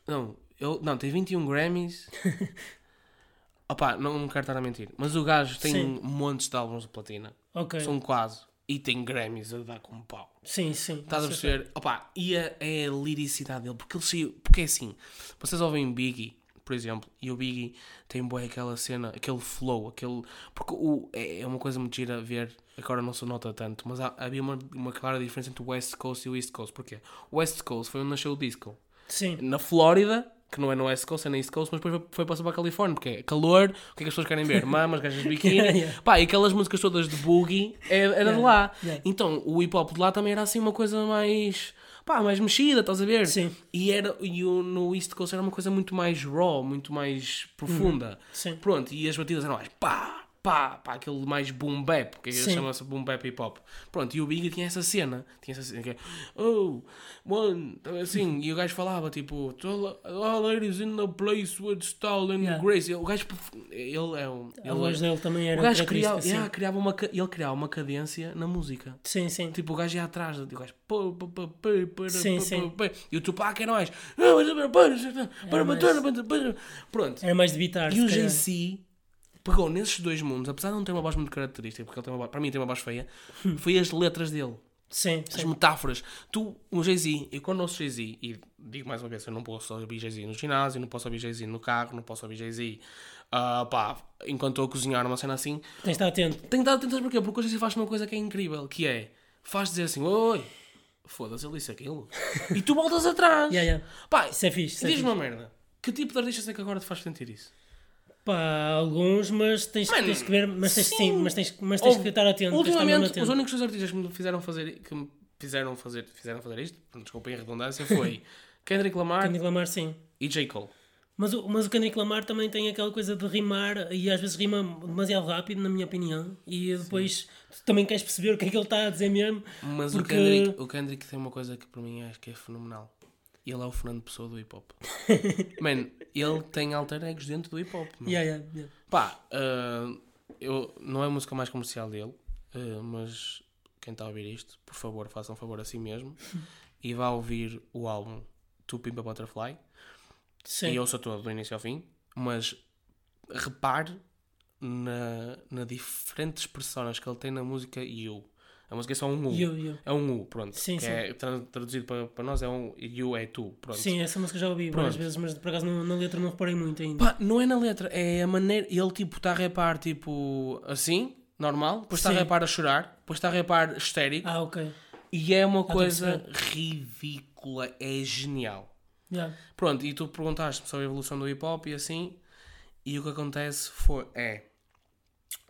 [0.05, 2.09] Não, ele, não tem 21 Grammys.
[3.69, 4.89] Opá, não me quero estar a mentir.
[4.97, 5.99] Mas o gajo tem Sim.
[6.01, 7.35] montes de álbuns de platina.
[7.53, 7.79] Ok.
[7.79, 8.41] São quase.
[8.69, 10.31] E tem Grammys a dar como pau.
[10.43, 10.99] Sim, sim.
[10.99, 11.71] Estás a perceber?
[11.73, 14.95] Opa, e a, é a liricidade dele, porque ele saiu, porque é assim,
[15.39, 17.73] vocês ouvem Biggie, por exemplo, e o Biggie
[18.07, 20.21] tem boa aquela cena, aquele flow, aquele.
[20.53, 23.99] Porque o, é é uma coisa muito gira ver, agora não se nota tanto, mas
[23.99, 26.71] há- havia uma, uma clara diferença entre o West Coast e o East Coast.
[26.71, 26.99] Porquê?
[27.31, 28.77] O West Coast foi onde nasceu o disco.
[29.07, 29.35] Sim.
[29.41, 32.25] Na Flórida, que não é no West Coast, é na East Coast, mas depois foi,
[32.25, 34.65] passar para a Califórnia, porque é calor, o que é que as pessoas querem ver?
[34.65, 35.57] Mamas, gajas de biquíni.
[35.57, 36.01] Yeah.
[36.03, 38.71] Pá, e aquelas músicas todas de boogie é- era de Yeah, lá.
[38.83, 39.01] yeah.
[39.05, 41.73] Então, o hip hop de lá também era assim uma coisa mais.
[42.05, 43.27] pá, mais mexida, estás a ver?
[43.27, 43.55] Sim.
[43.71, 48.17] E, era, e no East Coast era uma coisa muito mais raw, muito mais profunda.
[48.33, 48.55] Sim.
[48.55, 52.83] Pronto, e as batidas eram mais pá, pá, pá, aquele mais boom bap, que chama-se
[52.83, 53.57] boom bap hip hop.
[53.91, 55.95] Pronto, e o Biggie tinha essa cena, tinha essa cena que é,
[56.35, 56.81] oh,
[57.25, 59.53] one, assim, e o gajo falava tipo,
[60.05, 62.63] all ladies in the place with style and yeah.
[62.63, 62.93] grace.
[62.93, 63.25] O gajo,
[63.69, 64.49] ele é um.
[64.63, 65.59] A voz dele também era.
[65.59, 66.29] O gajo criava, assim.
[66.29, 68.97] yeah, criava uma, ele criava uma cadência na música.
[69.03, 69.51] Sim, sim.
[69.51, 70.73] Tipo, o gajo ia atrás, o gajo,
[72.09, 72.71] sim, sim.
[73.11, 73.91] e o Tupac era mais,
[76.91, 77.23] pronto.
[77.23, 77.93] Era mais de bitar.
[77.93, 78.79] E o JC
[79.49, 82.13] pegou nesses dois mundos, apesar de não ter uma voz muito característica, porque ele tem
[82.13, 83.07] uma voz, para mim tem uma voz feia,
[83.57, 84.55] foi as letras dele.
[84.89, 85.47] Sim, as sim.
[85.47, 86.03] metáforas.
[86.31, 89.73] Tu, o Jay-Z, e quando ouço Jay-Z, e digo mais uma vez, eu não posso
[89.73, 92.79] ouvir Jay-Z no ginásio, não posso ouvir Jay-Z no carro, não posso ouvir Jay-Z,
[93.27, 95.61] uh, pá, enquanto estou a cozinhar uma cena assim.
[95.83, 96.37] Tens de estar atento.
[96.37, 97.21] Tens de estar atento porquê?
[97.21, 99.11] Porque o Jay-Z faz uma coisa que é incrível, que é,
[99.43, 100.43] faz dizer assim, oi,
[101.05, 102.09] foda-se, ele disse aquilo.
[102.55, 103.53] e tu voltas atrás.
[103.53, 103.85] Yeah, yeah.
[104.09, 104.87] Pá, isso é fixe.
[104.87, 105.51] Diz-me uma merda.
[105.81, 107.51] Que tipo de artista é que agora te faz sentir isso?
[108.29, 110.97] Pá, alguns, mas tens, Mano, tens que ver, mas tens, sim.
[110.97, 112.55] sim mas tens, mas tens que estar atento.
[112.55, 113.23] Ultimamente, atento.
[113.23, 117.33] os únicos artistas que me fizeram fazer, que me fizeram fazer, fizeram fazer isto, desculpem
[117.33, 118.21] a redundância, foi
[118.63, 119.95] Kendrick Lamar, Kendrick Lamar sim.
[120.21, 120.45] e J.
[120.45, 120.67] Cole.
[121.17, 124.35] Mas o, mas o Kendrick Lamar também tem aquela coisa de rimar e às vezes
[124.35, 128.49] rima demasiado rápido, na minha opinião, e depois tu também queres perceber o que é
[128.51, 129.43] que ele está a dizer mesmo.
[129.63, 130.13] Mas porque...
[130.13, 132.95] o, Kendrick, o Kendrick tem uma coisa que para mim acho que é fenomenal.
[133.49, 134.71] Ele é o Fernando Pessoa do hip hop.
[135.61, 137.89] Man, ele tem alter egos dentro do hip hop.
[138.01, 138.73] Yeah, yeah, yeah.
[138.89, 140.01] Pá, uh,
[140.39, 142.13] eu, não é a música mais comercial dele,
[142.55, 143.41] uh, mas
[143.81, 146.15] quem está a ouvir isto, por favor, façam um favor a si mesmo
[146.83, 148.21] e vá ouvir o álbum
[148.67, 149.57] To Pimp a Butterfly.
[150.43, 150.71] Sim.
[150.71, 151.83] E ouça todo, do início ao fim,
[152.15, 152.55] mas
[153.29, 153.99] repare
[154.59, 158.29] na, na diferentes personas que ele tem na música You.
[158.69, 159.33] A música é só um U.
[159.33, 159.77] You, you.
[159.83, 160.55] É um U, pronto.
[160.55, 160.87] Sim, sim.
[160.87, 163.79] É, traduzido para, para nós é um You é tu, pronto.
[163.79, 166.53] Sim, essa música já ouvi várias vezes, mas por acaso na, na letra não reparei
[166.53, 167.03] muito ainda.
[167.03, 168.67] Pá, não é na letra, é a maneira.
[168.69, 173.17] Ele tipo está a repar tipo assim, normal, depois está a repar a chorar, depois
[173.17, 174.27] está a repar histérico.
[174.27, 174.71] Ah, ok.
[175.11, 178.75] E é uma ah, coisa ridícula, é genial.
[179.11, 179.35] Yeah.
[179.57, 182.15] Pronto, e tu perguntaste-me sobre a evolução do hip hop e assim,
[182.85, 184.43] e o que acontece foi, é,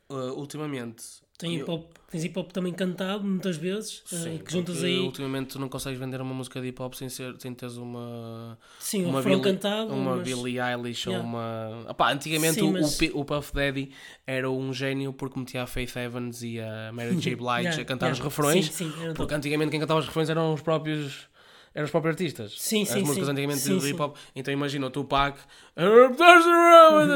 [0.09, 1.03] uh, ultimamente
[1.39, 4.83] tem hip -hop, tens hip hop também cantado muitas vezes, eh, Sim, uh, que juntas
[4.83, 4.99] aí.
[4.99, 8.57] Ultimamente tu não consegues vender uma música de hip hop sem, ser, sem teres uma.
[8.77, 9.93] Sim, uma um Billie, cantado.
[9.93, 10.27] Uma mas...
[10.27, 11.23] Billie Eilish yeah.
[11.23, 11.89] ou uma.
[11.89, 12.99] Opá, antigamente Sim, o, mas...
[13.13, 13.89] o, Puff Daddy
[14.27, 17.35] era um gênio porque metia a Faith Evans e a Mary J.
[17.39, 18.11] Blige yeah, a cantar yeah.
[18.11, 18.65] os refrões.
[18.65, 21.29] Sim, sim, porque antigamente quem cantava os refrões eram os próprios
[21.73, 22.55] eram os próprios artistas.
[22.57, 23.31] Sim, sim, As músicas sim.
[23.31, 24.15] antigamente sim, do hip hop.
[24.35, 25.39] Então imagina o Tupac.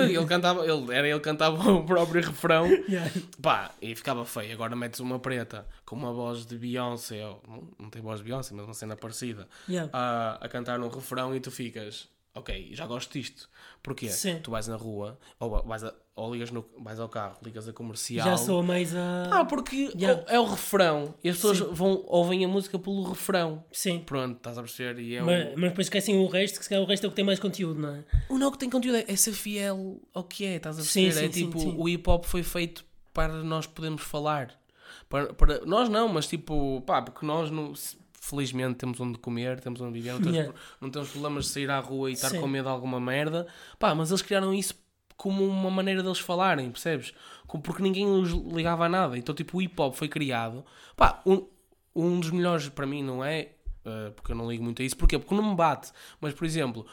[0.10, 2.66] ele cantava, ele, era ele cantava o próprio refrão.
[2.68, 3.12] Yeah.
[3.42, 4.54] Pá, e ficava feio.
[4.54, 7.42] Agora metes uma preta com uma voz de Beyoncé, ou,
[7.80, 9.90] não, tem voz de Beyoncé, mas uma cena parecida, yeah.
[9.94, 13.50] a, a cantar um refrão e tu ficas ok, já gosto disto.
[13.82, 14.10] Porquê?
[14.10, 14.40] Sim.
[14.42, 17.74] Tu vais na rua, ou, vais a, ou ligas no, vais ao carro, ligas a
[17.74, 18.28] comercial.
[18.28, 19.30] Já sou mais a.
[19.32, 20.24] Ah, porque yeah.
[20.28, 23.64] é o refrão e as pessoas vão, ouvem a música pelo refrão.
[23.72, 24.00] Sim.
[24.06, 25.02] Pronto, estás a perceber?
[25.02, 25.60] E é mas, o...
[25.60, 27.40] mas depois esquecem o resto, que se calhar o resto é o que tem mais
[27.40, 28.04] conteúdo, não é?
[28.30, 31.12] O não que tem conteúdo é, é ser fiel ao que é, estás a perceber?
[31.12, 34.54] Sim, sim, é tipo, sim, o hip hop foi feito para nós podermos falar.
[35.10, 37.74] Para, para, nós não, mas tipo, pá, porque nós não
[38.24, 40.54] felizmente temos onde comer, temos onde viver, não temos, yeah.
[40.80, 43.46] não temos problemas de sair à rua e estar com medo de alguma merda.
[43.78, 44.76] Pá, mas eles criaram isso
[45.24, 47.14] como uma maneira deles falarem, percebes?
[47.48, 49.18] Como porque ninguém os ligava a nada.
[49.18, 50.66] Então, tipo, o hip hop foi criado.
[50.98, 51.48] Pá, um,
[51.96, 53.52] um dos melhores para mim não é,
[53.86, 55.18] uh, porque eu não ligo muito a isso, porquê?
[55.18, 55.94] Porque não me bate.
[56.20, 56.86] Mas, por exemplo,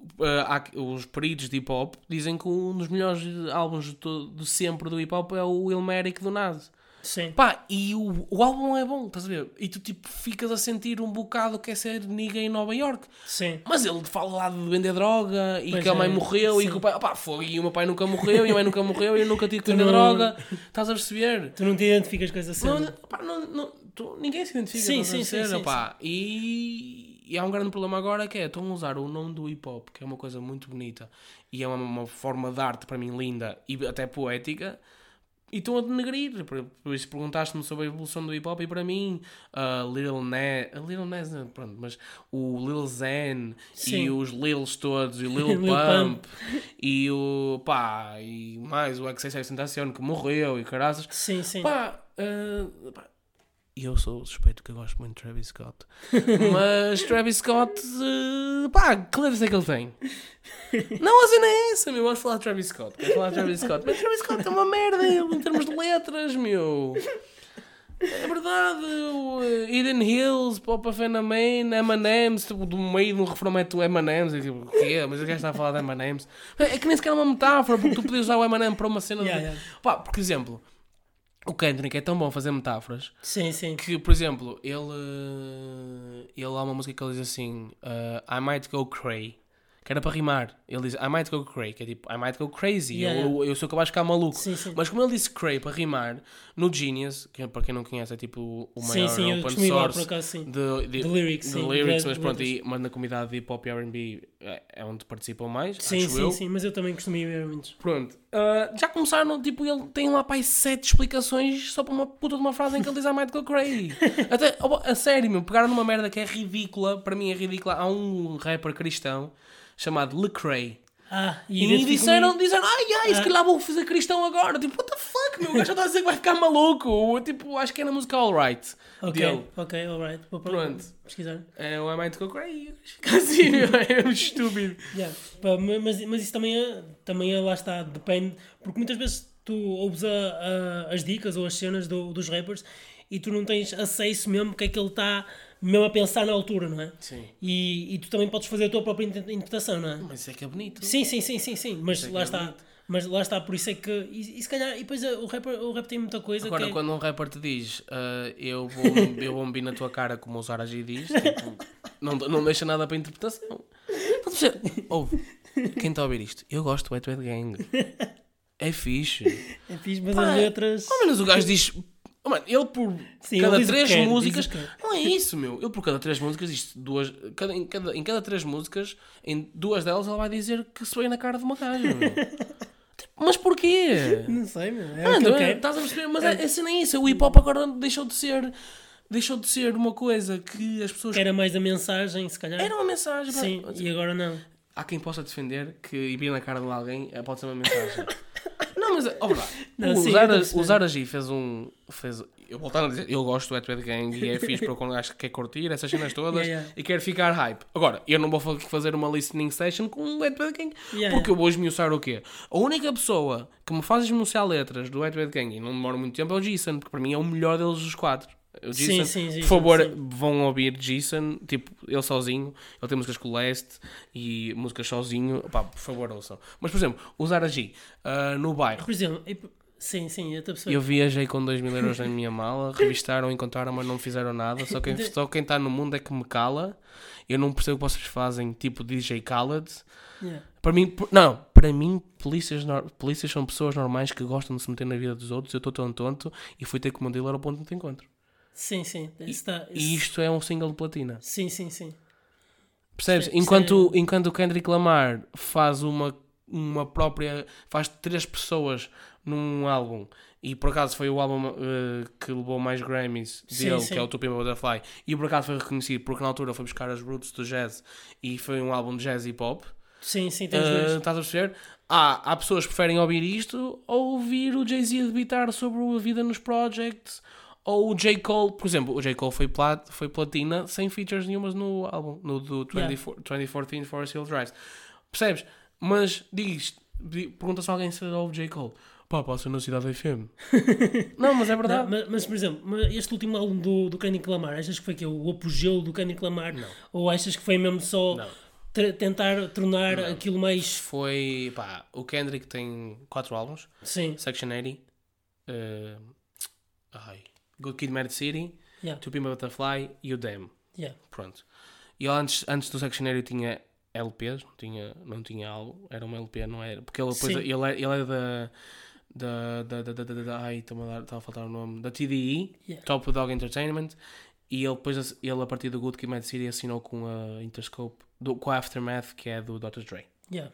[0.00, 4.44] uh, há, os peritos de hip hop dizem que um dos melhores álbuns de, de
[4.44, 6.72] sempre do hip hop é o Ilmeric do Nas.
[7.02, 7.32] Sim.
[7.32, 9.50] Pá, e o, o álbum é bom, estás a ver?
[9.58, 13.06] E tu tipo ficas a sentir um bocado que é ser nigga em Nova York.
[13.26, 13.60] Sim.
[13.66, 16.66] Mas ele fala lá de vender droga e pois que a mãe é, morreu sim.
[16.66, 18.64] e que o pai, pá, foi, e o meu pai nunca morreu e a mãe
[18.64, 19.92] nunca morreu e eu nunca tive que vender não...
[19.92, 20.36] droga.
[20.66, 21.52] Estás a perceber?
[21.52, 22.80] Tu não te identificas com essa cena.
[22.80, 25.96] Não, pá, não, não, tu, ninguém se identifica sim, com essa sim, cena, sim, pá.
[26.00, 29.48] E, e há um grande problema agora que é, estão a usar o nome do
[29.48, 31.08] hip hop, que é uma coisa muito bonita
[31.52, 34.78] e é uma, uma forma de arte para mim linda e até poética
[35.52, 36.44] e estão a denegrir.
[36.44, 39.20] Por isso perguntaste-me sobre a evolução do hip hop e para mim,
[39.54, 41.98] uh, Lil Nas, Lil Nas, pronto, mas
[42.30, 44.04] o Lil Zen Sim.
[44.04, 46.26] e os Lils todos, e o Lil, Lil Pump, Pump.
[46.82, 51.06] e o pá, e mais o XXX Tentacion que morreu e caraças.
[51.10, 51.62] Sim, sim.
[51.62, 53.08] Pá, uh, pá,
[53.78, 55.76] e eu sou suspeito que eu gosto muito de Travis Scott.
[56.52, 59.94] Mas Travis Scott, uh, pá, que letras é que ele tem?
[61.00, 62.02] Não, a cena é essa, meu.
[62.02, 62.96] Vamos falar de Travis Scott.
[62.96, 63.86] Quero falar de Travis Scott.
[63.86, 66.94] Mas Travis Scott é uma merda em termos de letras, meu.
[68.00, 68.82] É verdade.
[68.82, 73.82] Eu, Eden Hills, Pop of Main, M&M's, tipo, do meio de um refrão mete o
[73.82, 75.06] M&M's, e tipo, o quê?
[75.08, 76.26] Mas o gajo está a falar de M&M's.
[76.58, 79.00] É que nem sequer é uma metáfora, porque tu podias usar o M&M para uma
[79.00, 79.46] cena Yeah, de...
[79.46, 79.62] yeah.
[79.82, 80.60] Pá, por exemplo,
[81.46, 83.76] o Kendrick é tão bom a fazer metáforas Sim, sim.
[83.76, 88.68] que, por exemplo, ele, ele há uma música que ele diz assim, eh, I might
[88.68, 89.38] go cray.
[89.88, 90.54] Que era para rimar.
[90.68, 93.04] Ele diz I might go cray, que é tipo I might go crazy.
[93.04, 94.36] Yeah, eu, eu sou capaz de ficar maluco.
[94.36, 94.74] Sim, sim.
[94.76, 96.22] Mas como ele disse cray para rimar,
[96.54, 100.00] no Genius, que para quem não conhece é tipo o maior sim, eu open source
[100.02, 100.44] acaso, sim.
[100.44, 103.64] de, de, De lyrics, de lyrics, mas pronto, e, mas na comunidade de hip hop
[103.64, 106.30] e R&B é, é onde participam mais, Sim, acho sim, eu.
[106.32, 107.72] sim, mas eu também costumo ir ver muitos.
[107.72, 108.14] Pronto.
[108.30, 112.42] Ah, já começaram, tipo, ele tem lá pai sete explicações só para uma puta de
[112.42, 113.90] uma frase em que ele diz I might go cray.
[114.30, 117.74] Até, a sério, meu, pegaram numa merda que é ridícula, para mim é ridícula.
[117.74, 119.32] Há um rapper cristão
[119.78, 120.78] chamado Lecrae.
[121.10, 123.24] Ah, E, identifico-me- disseram, disseram, ai ai, se Ah.
[123.24, 124.58] calhar vou fazer cristão agora.
[124.58, 125.52] Tipo, what the fuck, meu?
[125.52, 127.18] O gajo já está a dizer que vai ficar maluco.
[127.22, 128.74] Tipo, acho que é na música Alright.
[129.00, 129.42] Ok, dele.
[129.56, 130.22] ok, alright.
[130.30, 130.84] Vou Pronto.
[131.04, 131.40] pesquisar.
[131.56, 132.28] É o I might go.
[132.84, 133.40] Fica assim,
[133.88, 134.76] é um estúpido.
[134.94, 135.14] Yeah.
[135.40, 139.54] Pá, mas, mas isso também é, também é, lá está, depende, porque muitas vezes tu
[139.54, 142.62] ouves a, a- as dicas ou as cenas do- dos rappers
[143.10, 145.24] e tu não tens acesso mesmo que é que ele está
[145.60, 146.92] mesmo a pensar na altura, não é?
[147.00, 147.24] Sim.
[147.42, 149.96] E, e tu também podes fazer a tua própria inter- interpretação, não é?
[149.96, 150.84] Mas isso é que é bonito.
[150.84, 152.38] Sim, sim, sim, sim, sim, mas é lá é está.
[152.38, 152.68] bonito.
[152.90, 153.90] Mas lá está, por isso é que.
[154.10, 154.74] E, e se calhar.
[154.74, 156.96] E depois eh, o rap, o rap tem muita coisa Agora, que é- quando um
[156.96, 158.84] rapper te diz ah, eu, vou,
[159.20, 161.54] eu medir na tua cara como o Zara G diz, tipo,
[162.00, 163.60] não, não deixa nada para interpretação.
[163.88, 164.86] Estás a perceber?
[164.88, 165.22] Ouve,
[165.78, 166.46] quem está a ouvir isto?
[166.48, 167.56] Eu gosto do Wet Wet Gang.
[168.60, 169.24] É fixe.
[169.70, 170.90] é fixe, mas Pá, as letras.
[170.90, 171.72] Ao menos o gajo diz.
[172.28, 174.50] Oh, mano, ele por Sim, cada ele três quer, músicas.
[174.82, 175.58] Não é isso, meu.
[175.58, 177.10] Ele por cada três músicas diz duas.
[177.34, 181.08] Cada, em, cada, em cada três músicas, em duas delas ele vai dizer que se
[181.08, 182.10] na cara de uma gaja, meu.
[182.98, 184.24] Tipo, Mas porquê?
[184.26, 184.88] Não sei, meu.
[184.88, 186.08] É Mano, é, estás a perceber?
[186.08, 187.00] Mas é, é nem isso.
[187.00, 188.52] O hip hop agora deixou de ser.
[189.08, 191.16] Deixou de ser uma coisa que as pessoas.
[191.16, 192.60] Era mais a mensagem, se calhar.
[192.60, 193.32] Era uma mensagem.
[193.32, 194.36] Sim, e agora não.
[194.74, 198.04] Há quem possa defender que ir na cara de alguém eh, pode ser uma mensagem.
[199.04, 199.48] mas, verdade.
[199.78, 201.68] Não, o, sim, estou a Zara G fez um.
[201.90, 204.94] Fez, eu voltando a dizer, eu gosto do Wet Gang e é fixe para quando
[204.94, 206.72] acho que quer curtir essas cenas todas Yeah, yeah.
[206.76, 207.64] e quer ficar hype.
[207.74, 211.30] Agora, eu não vou fa- fazer uma listening session com o Wet Gang Yeah, porque
[211.30, 212.22] eu vou esmiuçar o quê?
[212.50, 216.14] A única pessoa que me faz esmiuçar letras do Wet Gang e não demora muito
[216.16, 218.37] tempo é o Jason, porque para mim é o melhor deles dos quatro.
[218.62, 220.08] O Sim, Jason, sim, sim, por favor, sim.
[220.10, 222.54] vão ouvir Jason, tipo, ele sozinho.
[222.80, 223.78] Ele tem músicas com o Leste
[224.14, 225.42] e músicas sozinho.
[225.50, 226.38] Pá, por favor, ouçam.
[226.60, 227.72] Mas, por exemplo, o Zara G,
[228.04, 228.84] ah, no bairro.
[228.84, 229.22] Por exemplo,
[229.78, 230.70] sim, sim, eu estou a.
[230.70, 234.64] Eu viajei com 2 mil euros na minha mala, revistaram, encontraram, mas não fizeram nada.
[234.66, 236.78] Só quem só quem está no mundo é que me cala.
[237.28, 239.70] Eu não percebo o que vocês fazem, tipo DJ Khaled.
[240.22, 240.42] Yeah.
[240.60, 242.64] Para mim, não, para mim, polícias,
[242.98, 245.54] polícias são pessoas normais que gostam de se meter na vida dos outros.
[245.54, 248.08] Eu estou tão tonto e fui ter com o dealer ao ponto de encontro.
[248.58, 249.08] Sim, sim.
[249.20, 251.16] Isso tá, E isto é um single de platina.
[251.20, 251.94] Sim, sim, sim.
[252.96, 253.26] Percebes?
[253.28, 256.12] Isto é- Enquanto, enquanto o Kendrick Lamar faz uma,
[256.48, 257.46] uma própria.
[257.68, 258.90] faz três pessoas
[259.24, 260.08] num álbum.
[260.42, 263.94] E por acaso foi o álbum eh, que levou mais Grammys Sim, dele, sim.
[263.94, 264.82] que é o Tupi Butterfly.
[265.06, 267.84] E por acaso foi reconhecido porque na altura foi buscar as roots do jazz
[268.20, 269.64] e foi um álbum de jazz e pop.
[270.00, 270.92] Sim, sim, Eh, dois.
[270.96, 271.54] estás a perceber?
[271.88, 276.24] Há, há pessoas que preferem ouvir isto ou ouvir o Jay-Z debitar sobre a vida
[276.24, 277.22] nos projects.
[277.70, 278.16] Ou o J.
[278.20, 279.14] Cole, por exemplo, o J.
[279.14, 284.14] Cole foi, plat, foi platina sem features nenhumas no álbum, no do 24, 2014 Forest
[284.16, 284.50] Hill Drive.
[285.12, 285.44] Percebes?
[285.78, 288.48] Mas diz, di- pergunta se alguém se ouve J.
[288.48, 288.72] Cole.
[289.06, 290.28] Pá, passa na Cidade FM.
[291.18, 291.90] não, mas é Não, verdade.
[291.90, 295.04] mas, mas, por exemplo, este último álbum do, do Kendrick Lamar, achas que foi que
[295.04, 296.54] o apogeu do Kendrick Lamar?
[296.54, 296.68] Não.
[296.92, 298.92] Ou achas que foi mesmo só Não.
[298.94, 300.76] tentar tornar aquilo mais.
[300.78, 303.68] Foi, pá, o Kendrick tem quatro álbuns.
[303.82, 304.78] Sim, Section 80.
[305.48, 305.96] eh,
[306.92, 307.18] ai,
[307.60, 308.54] Good Kid Mad City.
[308.82, 310.50] yeah, To Pimp a Butterfly e o Damn.
[310.78, 310.96] yeah.
[311.10, 311.44] Pronto.
[311.98, 313.60] E ele antes, antes do Sectionary tinha
[313.92, 316.80] LPs, não tinha, não tinha álbum, era uma LP, não era?
[316.82, 318.50] Porque ele depois ele, é- ele é da.
[319.14, 321.80] Da, da, da, da, da, da, ai, está a, dar- está a faltar o nome.
[321.80, 322.84] Da TDE, Yeah.
[322.84, 323.88] Top Dog Entertainment.
[324.50, 328.04] E ele depois, ele a partir do Good Kid Mad City assinou com a Interscope,
[328.20, 329.80] do, com a Aftermath, que é do Dr.
[329.82, 330.06] Dre.
[330.30, 330.52] yeah.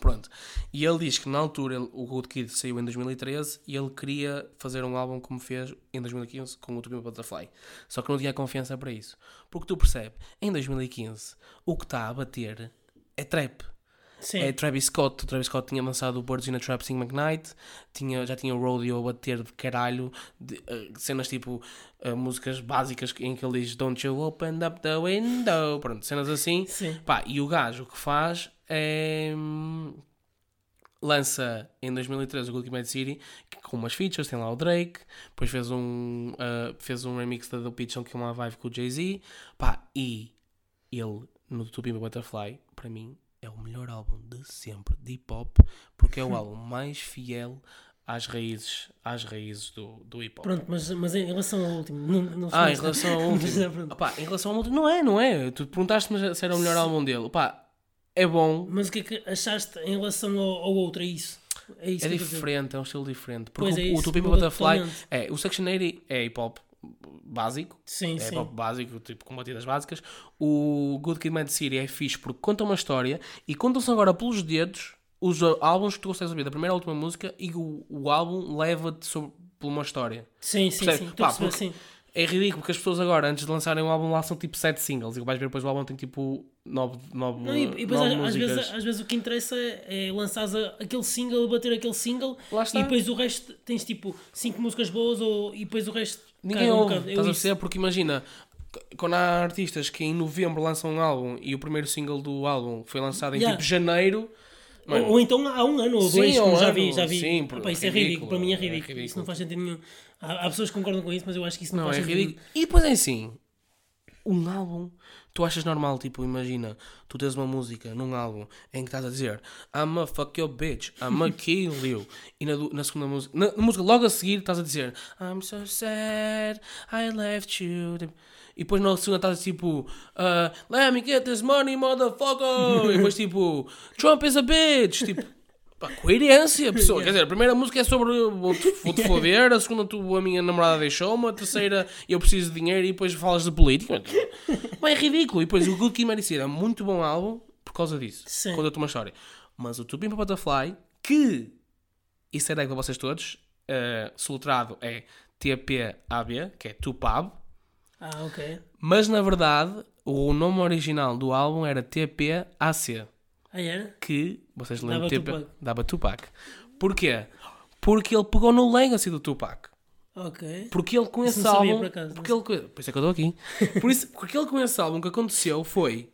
[0.00, 0.28] Pronto.
[0.72, 3.88] E ele diz que na altura ele- o Good Kid saiu em 2013 e ele
[3.90, 7.48] queria fazer um álbum como fez em 2015 com o Tupi Butterfly.
[7.88, 9.16] Só que não tinha confiança para isso.
[9.50, 12.70] Porque tu percebes, em 2015 o que está a bater
[13.16, 13.62] é trap.
[14.18, 15.24] Sim, É Travis Scott.
[15.24, 17.52] O Travis Scott tinha lançado o Birds in a Trap Sing McKnight,
[17.92, 21.62] tinha, já tinha o Rodeo a bater de caralho, de, eh, cenas tipo
[22.00, 26.28] eh, músicas básicas em que ele diz Don't you open up the window, pronto, cenas
[26.30, 26.64] assim.
[26.66, 26.98] sim.
[27.04, 29.94] Pá, e o gajo que faz é hum,
[31.00, 33.20] lança em 2013 o Good Mad City
[33.62, 35.00] com umas features, tem lá o Drake,
[35.30, 38.68] depois fez um, uh, fez um remix da The Pitch que é uma vibe com
[38.68, 39.20] o Jay-Z,
[39.58, 40.32] pá, e
[40.90, 45.32] ele no To Be Butterfly, para mim, é o melhor álbum de sempre de hip
[45.32, 45.58] hop,
[45.96, 47.60] porque é o álbum mais fiel
[48.06, 50.44] às raízes, às raízes do, do hip hop.
[50.44, 51.98] Pronto, mas, mas em relação ao último.
[52.06, 53.92] Não, não ah, em relação ao último.
[53.92, 55.50] Opa, em relação ao último, não é, não é.
[55.50, 57.24] Tu perguntaste-me se era o melhor álbum dele.
[57.24, 57.65] Opa,
[58.16, 58.66] é bom.
[58.68, 61.02] Mas o que é que achaste em relação ao, ao outro?
[61.02, 61.38] É isso?
[61.78, 63.50] É, isso é diferente, é um estilo diferente.
[63.50, 66.58] Porque pois é o, o Tupi Butterfly é, o Section 80 é hip hop
[67.22, 67.78] básico.
[67.84, 68.34] Sim, é sim.
[68.34, 70.02] pop básico, tipo com batidas básicas.
[70.38, 74.42] O Good Kid Mad City é fixe porque conta uma história e contam-se agora pelos
[74.42, 78.10] dedos os álbuns que tu consegues ouvir da primeira à última música e o, o
[78.10, 79.10] álbum leva-te
[79.58, 80.26] por uma história.
[80.40, 81.08] Sim, sim, Percebe?
[81.10, 81.16] sim.
[81.16, 81.74] Pá, porque, sim
[82.16, 85.18] é ridículo porque as pessoas agora, antes de lançarem um álbum, lançam tipo 7 singles
[85.18, 88.34] e vais ver depois o álbum tem tipo 9, 9, não, e, depois às, às,
[88.34, 90.48] vezes, às vezes o que interessa é, é lançar
[90.80, 95.54] aquele single, bater aquele single e depois o resto tens tipo 5 músicas boas ou,
[95.54, 96.22] e depois o resto.
[96.42, 98.24] Ninguém ouve, um estás a ser porque imagina.
[98.96, 102.82] Quando há artistas que em novembro lançam um álbum e o primeiro single do álbum
[102.84, 103.56] foi lançado em yeah.
[103.56, 104.30] tipo janeiro,
[104.88, 107.20] ou, ou, então há um ano ou dois, sim, como já vi, já vi.
[107.20, 108.74] Sim, Opa, isso é ridículo, é ridículo, para mim é ridículo.
[108.74, 109.00] é ridículo.
[109.00, 109.78] Isso não faz sentido nenhum.
[110.20, 111.98] Há, há, pessoas que concordam com isso, mas eu acho que isso não, não faz
[111.98, 112.18] é sentido.
[112.18, 112.46] Ridículo.
[112.54, 113.32] E depois é assim,
[114.26, 114.90] um álbum,
[115.32, 116.76] tu achas normal, tipo, imagina,
[117.08, 119.40] tu tens uma música num álbum em que estás a dizer
[119.74, 122.06] I'm a fuck your bitch, I'm a kill you.
[122.40, 125.40] E na, na segunda música, na, na, música logo a seguir estás a dizer I'm
[125.40, 126.60] so sad,
[126.92, 127.98] I left you.
[128.56, 132.90] E depois na segunda estás tipo uh, Let me get this money, motherfucker.
[132.90, 135.02] e depois tipo Trump is a bitch.
[135.04, 135.22] Tipo,
[135.78, 137.02] Pá, coerência, pessoa.
[137.02, 140.40] Quer dizer, a primeira música é sobre vou-te vou foder, a segunda tu, a minha
[140.40, 144.02] namorada deixou-me, a terceira eu preciso de dinheiro e depois falas de política.
[144.80, 145.42] Mas é ridículo.
[145.42, 148.24] E depois o Good Kid Mary é muito bom álbum por causa disso.
[148.26, 148.56] Sim.
[148.56, 149.12] Conta-te uma história.
[149.54, 151.52] Mas o Tupim para Butterfly, que
[152.32, 153.34] isso é para vocês todos,
[153.70, 155.04] uh, soletrado é
[155.38, 157.32] TPAB, que é Tupab.
[158.00, 158.60] Ah, ok.
[158.80, 163.06] Mas na verdade, o nome original do álbum era TPAC.
[163.52, 163.96] Ah, era?
[164.00, 165.46] Que, vocês lembram, dava, Tupac.
[165.60, 166.24] dava Tupac.
[166.78, 167.26] Porquê?
[167.80, 169.70] Porque ele pegou no legacy do Tupac.
[170.14, 170.68] Ok.
[170.70, 171.78] Porque ele com esse álbum.
[171.78, 173.80] Por, acaso, porque ele, por isso é que eu estou aqui.
[173.80, 176.10] por isso, porque ele com esse álbum que aconteceu foi.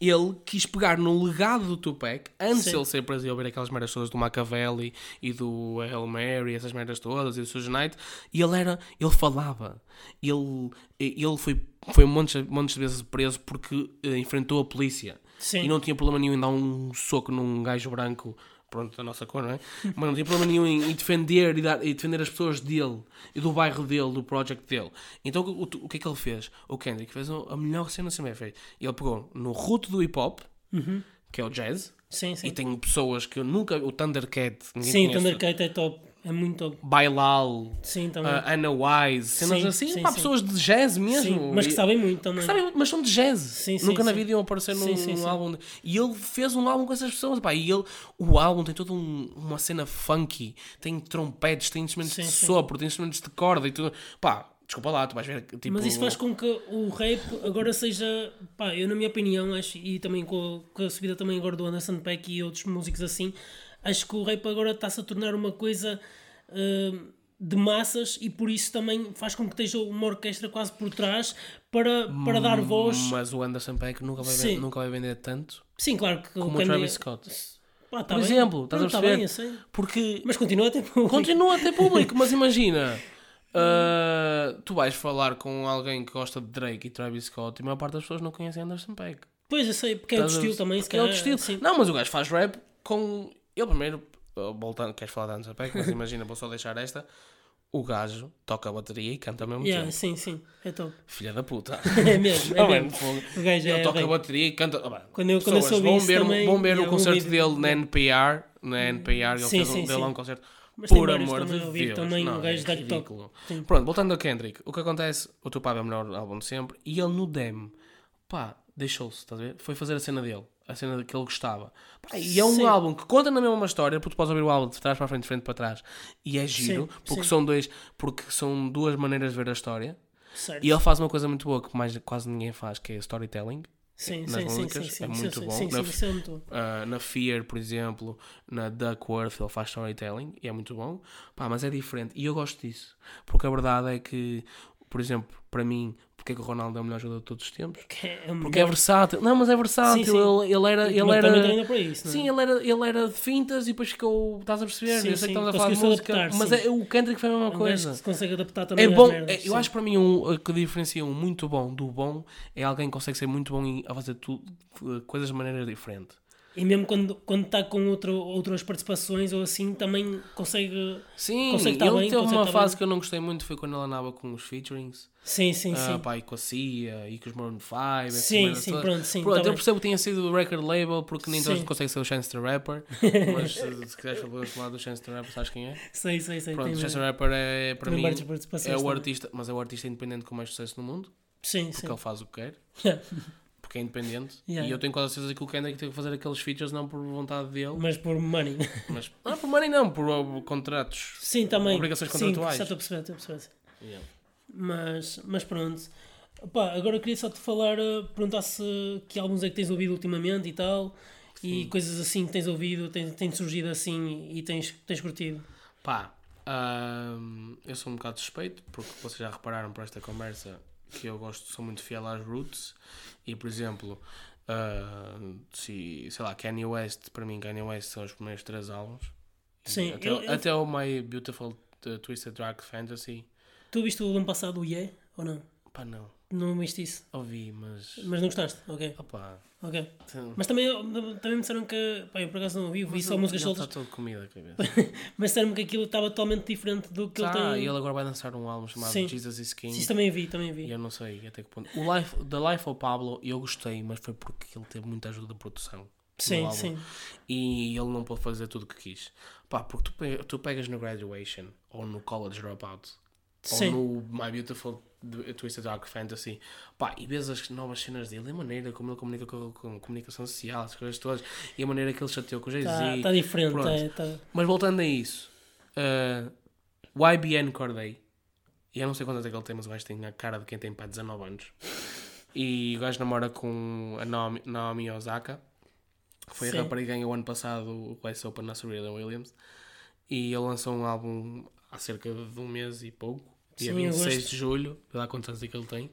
[0.00, 3.68] Ele quis pegar no legado do Tupac antes de ele ser preso e ouvir aquelas
[3.68, 7.96] merdas todas do Machiavelli e do Hail Mary, essas merdas todas e do Suge Knight.
[8.32, 8.78] E ele era.
[8.98, 9.80] Ele falava.
[10.22, 11.60] Ele, ele foi,
[11.92, 15.20] foi montes, montes de vezes preso porque uh, enfrentou a polícia.
[15.40, 15.64] Sim.
[15.64, 18.36] E não tinha problema nenhum em dar um soco num gajo branco,
[18.70, 19.60] pronto, da nossa cor, não é?
[19.82, 23.02] Mas não tinha problema nenhum em, em defender e, dar, e defender as pessoas dele
[23.34, 24.90] e do bairro dele, do project dele.
[25.24, 26.50] Então o, o, que é que ele fez?
[26.68, 28.58] O Kendrick fez a melhor cena sempre feita.
[28.78, 30.40] Ele pegou no root do hip hop,
[30.72, 31.02] uhum.
[31.32, 31.92] que é o jazz.
[32.10, 32.48] Sim, sim.
[32.48, 33.76] E tem pessoas que eu nunca.
[33.76, 34.58] O Thundercat.
[34.80, 36.09] Sim, o Thundercat é top.
[36.22, 36.76] É muito.
[36.82, 38.30] Bailal, sim, também.
[38.30, 40.16] Uh, Ana Wise, cenas sim, assim, sim, pá, sim.
[40.16, 41.52] pessoas de jazz mesmo.
[41.54, 42.44] Mas que sabem muito também.
[42.44, 43.66] Sabem, mas são de jazz.
[43.82, 45.56] Nunca na vida iam aparecer num, num álbum.
[45.82, 47.40] E ele fez um álbum com essas pessoas.
[47.40, 47.84] Pá, e ele,
[48.18, 52.86] o álbum tem toda um, uma cena funky, tem trompetes, tem instrumentos de sopro, tem
[52.86, 53.90] instrumentos de corda e tudo.
[54.20, 55.42] Pá, desculpa lá, tu vais ver.
[55.42, 55.70] Tipo...
[55.72, 59.76] Mas isso faz com que o rap agora seja, pá, eu na minha opinião, acho,
[59.78, 63.02] e também com a, com a subida também agora do Anderson Peck e outros músicos
[63.02, 63.32] assim,
[63.82, 66.00] acho que o rap agora está-se a tornar uma coisa
[66.48, 70.90] uh, de massas e por isso também faz com que esteja uma orquestra quase por
[70.90, 71.34] trás
[71.70, 72.98] para, para dar voz.
[73.10, 76.58] Mas o Anderson Peck nunca vai, vender, nunca vai vender tanto Sim, claro que como
[76.58, 77.30] o Travis Scott.
[77.90, 78.24] Pá, tá por bem.
[78.24, 79.28] exemplo, estás a tá perceber?
[79.28, 81.08] Tá bem, Porque mas continua a ter público.
[81.08, 83.00] Continua a ter público, mas imagina.
[83.48, 87.64] Uh, tu vais falar com alguém que gosta de Drake e Travis Scott e a
[87.64, 89.22] maior parte das pessoas não conhecem Anderson Peck.
[89.48, 90.82] Pois, eu sei, porque é outro estilo também.
[90.82, 91.38] Se é outro estilo.
[91.38, 91.58] Sim.
[91.62, 93.30] Não, mas o gajo faz rap com.
[93.60, 94.02] Ele primeiro
[94.34, 97.04] voltando, queres falar de Anderson Peck, mas imagina, vou só deixar esta.
[97.72, 99.96] O gajo toca a bateria e canta ao mesmo yeah, tempo.
[99.96, 100.92] Sim, sim, é top.
[101.06, 101.78] Filha da puta.
[102.04, 102.98] é mesmo, é mesmo.
[103.36, 104.80] o gajo Ele é toca a bateria e canta.
[105.12, 108.42] Quando eu, quando eu soube vão ver, também, vão ver o concerto dele na NPR,
[108.60, 110.42] na NPR, ele sim, fez sim, um, deu lá um concerto.
[110.76, 111.94] Mas Por amor de Deus.
[111.94, 113.32] Também não, o gajo é ridículo.
[113.66, 116.76] Pronto, voltando a Kendrick, o que acontece, o Tupac é o melhor álbum de sempre
[116.84, 117.70] e ele no demo,
[118.28, 119.56] pá, deixou-se, estás a ver?
[119.58, 121.72] Foi fazer a cena dele a cena que ele gostava.
[122.02, 122.66] Pá, e é um sim.
[122.66, 124.96] álbum que conta na mesma uma história, porque tu podes ouvir o álbum de trás
[124.96, 125.82] para frente, de frente para trás,
[126.24, 127.28] e é giro, sim, porque, sim.
[127.28, 129.96] São dois, porque são duas maneiras de ver a história.
[130.34, 130.64] Certo.
[130.64, 133.62] E ele faz uma coisa muito boa que mais quase ninguém faz, que é storytelling.
[134.00, 135.50] Sim, nas sim, músicas, sim, sim, é muito bom.
[135.50, 138.18] Sim, na, é uh, na Fear, por exemplo,
[138.50, 141.02] na Duckworth, ele faz storytelling e é muito bom.
[141.36, 142.12] Pá, mas é diferente.
[142.16, 142.96] E eu gosto disso.
[143.26, 144.42] Porque a verdade é que,
[144.88, 147.44] por exemplo, para mim, porque é que o Ronaldo é o melhor jogador de todos
[147.46, 147.82] os tempos.
[148.04, 148.66] É, é o Porque é melhor.
[148.68, 149.20] versátil.
[149.22, 150.04] Não, mas é versátil.
[150.04, 150.18] Sim, sim.
[150.18, 150.88] Ele, ele era.
[150.90, 151.64] Ele Mas era...
[151.64, 152.16] para isso, não é?
[152.16, 154.38] Sim, ele era, ele era de fintas e depois ficou.
[154.40, 155.00] Estás a perceber?
[155.00, 157.28] Sim, eu sei que estamos a falar de música, adaptar, mas é, o Kendrick foi
[157.30, 157.90] a mesma É um coisa.
[157.90, 160.38] que se consegue adaptar também É bom, merdas, é- eu acho para mim um, o
[160.38, 163.82] que diferencia um muito bom do bom é alguém que consegue ser muito bom em,
[163.88, 164.42] a fazer tudo,
[165.06, 166.14] coisas de maneira diferente.
[166.56, 171.00] E mesmo quando quando está com outro, outras participações ou assim, também consegue.
[171.16, 172.78] Sim, Consegue estar ele bem, teve uma estar fase bem.
[172.78, 175.08] que eu não gostei muito, foi quando ele andava com os featurings.
[175.22, 175.98] Sim, sim, Ah, sim.
[176.00, 177.76] pá, e com a Cia e com os Maroon 5.
[178.06, 179.22] essas Sim, sim, pronto, sim.
[179.22, 179.54] Pronto, tá eu bem.
[179.54, 182.38] percebo que tenha sido o record label porque nem todos conseguem ser o Chance the
[182.40, 182.82] Rapper.
[183.32, 185.76] mas se, se quiseres falar do Chance the Rapper, sabes quem é?
[185.92, 186.54] Sei, sei, sei.
[186.54, 188.90] Pronto, o Chance the Rapper é para mim é o também.
[188.90, 191.86] artista, mas é o artista independente com mais sucesso no mundo Sim, porque sim.
[191.86, 192.54] ele faz o que quer.
[193.70, 194.68] Porque é independente Yeah.
[194.68, 196.88] e eu tenho quase a certeza que o Kendrick teve que fazer aqueles features não
[196.88, 198.56] por vontade dele, Mas por money.
[198.90, 201.14] mas não por money não, por uh, contratos.
[201.20, 201.76] Sim, também.
[201.76, 202.56] Obrigações Sim, contratuais.
[202.56, 203.38] já estou a perceber, estou a perceber.
[203.40, 203.86] sim.
[203.86, 204.06] Yeah.
[204.52, 205.82] Mas, mas pronto.
[206.52, 209.70] Pá, agora eu queria só te falar, eh, perguntar se que álbuns é que tens
[209.70, 210.96] ouvido ultimamente e tal.
[211.40, 211.68] E Sim.
[211.68, 215.40] coisas assim que tens ouvido, tens, tens surgido assim e tens, tens curtido.
[215.84, 216.12] Pá,
[217.64, 220.60] eu sou um bocado suspeito, porque vocês já repararam por esta conversa
[220.90, 222.74] que eu gosto, sou muito fiel às roots.
[223.26, 224.00] E, por exemplo,
[224.48, 225.18] ah,
[225.52, 229.12] se, sei lá, Kanye West, para mim, Kanye West são os primeiros três álbuns.
[229.64, 233.24] Sim, até, eu- eu- até o My Beautiful uh, Twisted Dark Fantasy.
[233.70, 235.42] Tu viste o ano passado o Yeah ou não?
[235.72, 237.04] Pá, não, Não viste isso?
[237.12, 237.94] ouvi, mas.
[238.04, 238.58] Mas não gostaste?
[238.68, 239.90] Ok, Opá, ok.
[240.08, 240.66] então- Mas também,
[241.20, 242.06] também me disseram que.
[242.12, 243.64] Pá, eu por acaso não ouvi, vi só músicas soltas.
[243.64, 244.92] Está todo a cabeça.
[245.16, 247.64] Mas disseram-me que aquilo estava totalmente diferente do que Tá, ele tem.
[247.64, 249.06] e ele agora vai lançar um álbum chamado Sim.
[249.08, 249.76] Jesus is King.
[249.78, 250.70] Isso também vi, também E vi.
[250.70, 251.68] eu não sei até que ponto.
[251.78, 255.32] O Life, The Life of Pablo eu gostei, mas foi porque ele teve muita ajuda
[255.34, 255.86] de produção.
[256.18, 256.78] Sim, sim.
[257.28, 259.10] E ele não pôde fazer tudo o que quis.
[259.48, 262.90] Pá, porque tu, tu pegas no Graduation ou no College Dropout
[263.42, 263.72] Sim.
[263.74, 266.40] ou no My Beautiful D- Twisted Dark Fantasy
[266.78, 270.26] pá, e vês as novas cenas dele, a maneira como ele comunica com, com comunicação
[270.26, 271.22] social, as coisas todas,
[271.56, 272.68] e a maneira que ele chateou com o Jay-Z.
[272.96, 273.68] Está tá diferente.
[273.68, 275.30] É, tá- Mas voltando a isso,
[275.76, 276.30] uh,
[277.14, 277.98] YBN Corday,
[278.74, 280.38] e eu não sei quantas é que ele tem, mas o gajo tem a cara
[280.38, 281.46] de quem tem para 19 anos.
[282.34, 285.40] E o gajo namora com a Naomi, Naomi Osaka,
[286.28, 286.58] que foi Sim.
[286.58, 289.34] a rapariga que ganhou o ano passado o US Open na Serena Williams.
[290.08, 293.24] E ele lançou um álbum há cerca de um mês e pouco,
[293.60, 294.30] dia Sim, eu 26 gosto.
[294.30, 295.90] de julho, lá quantos anos é que ele tem.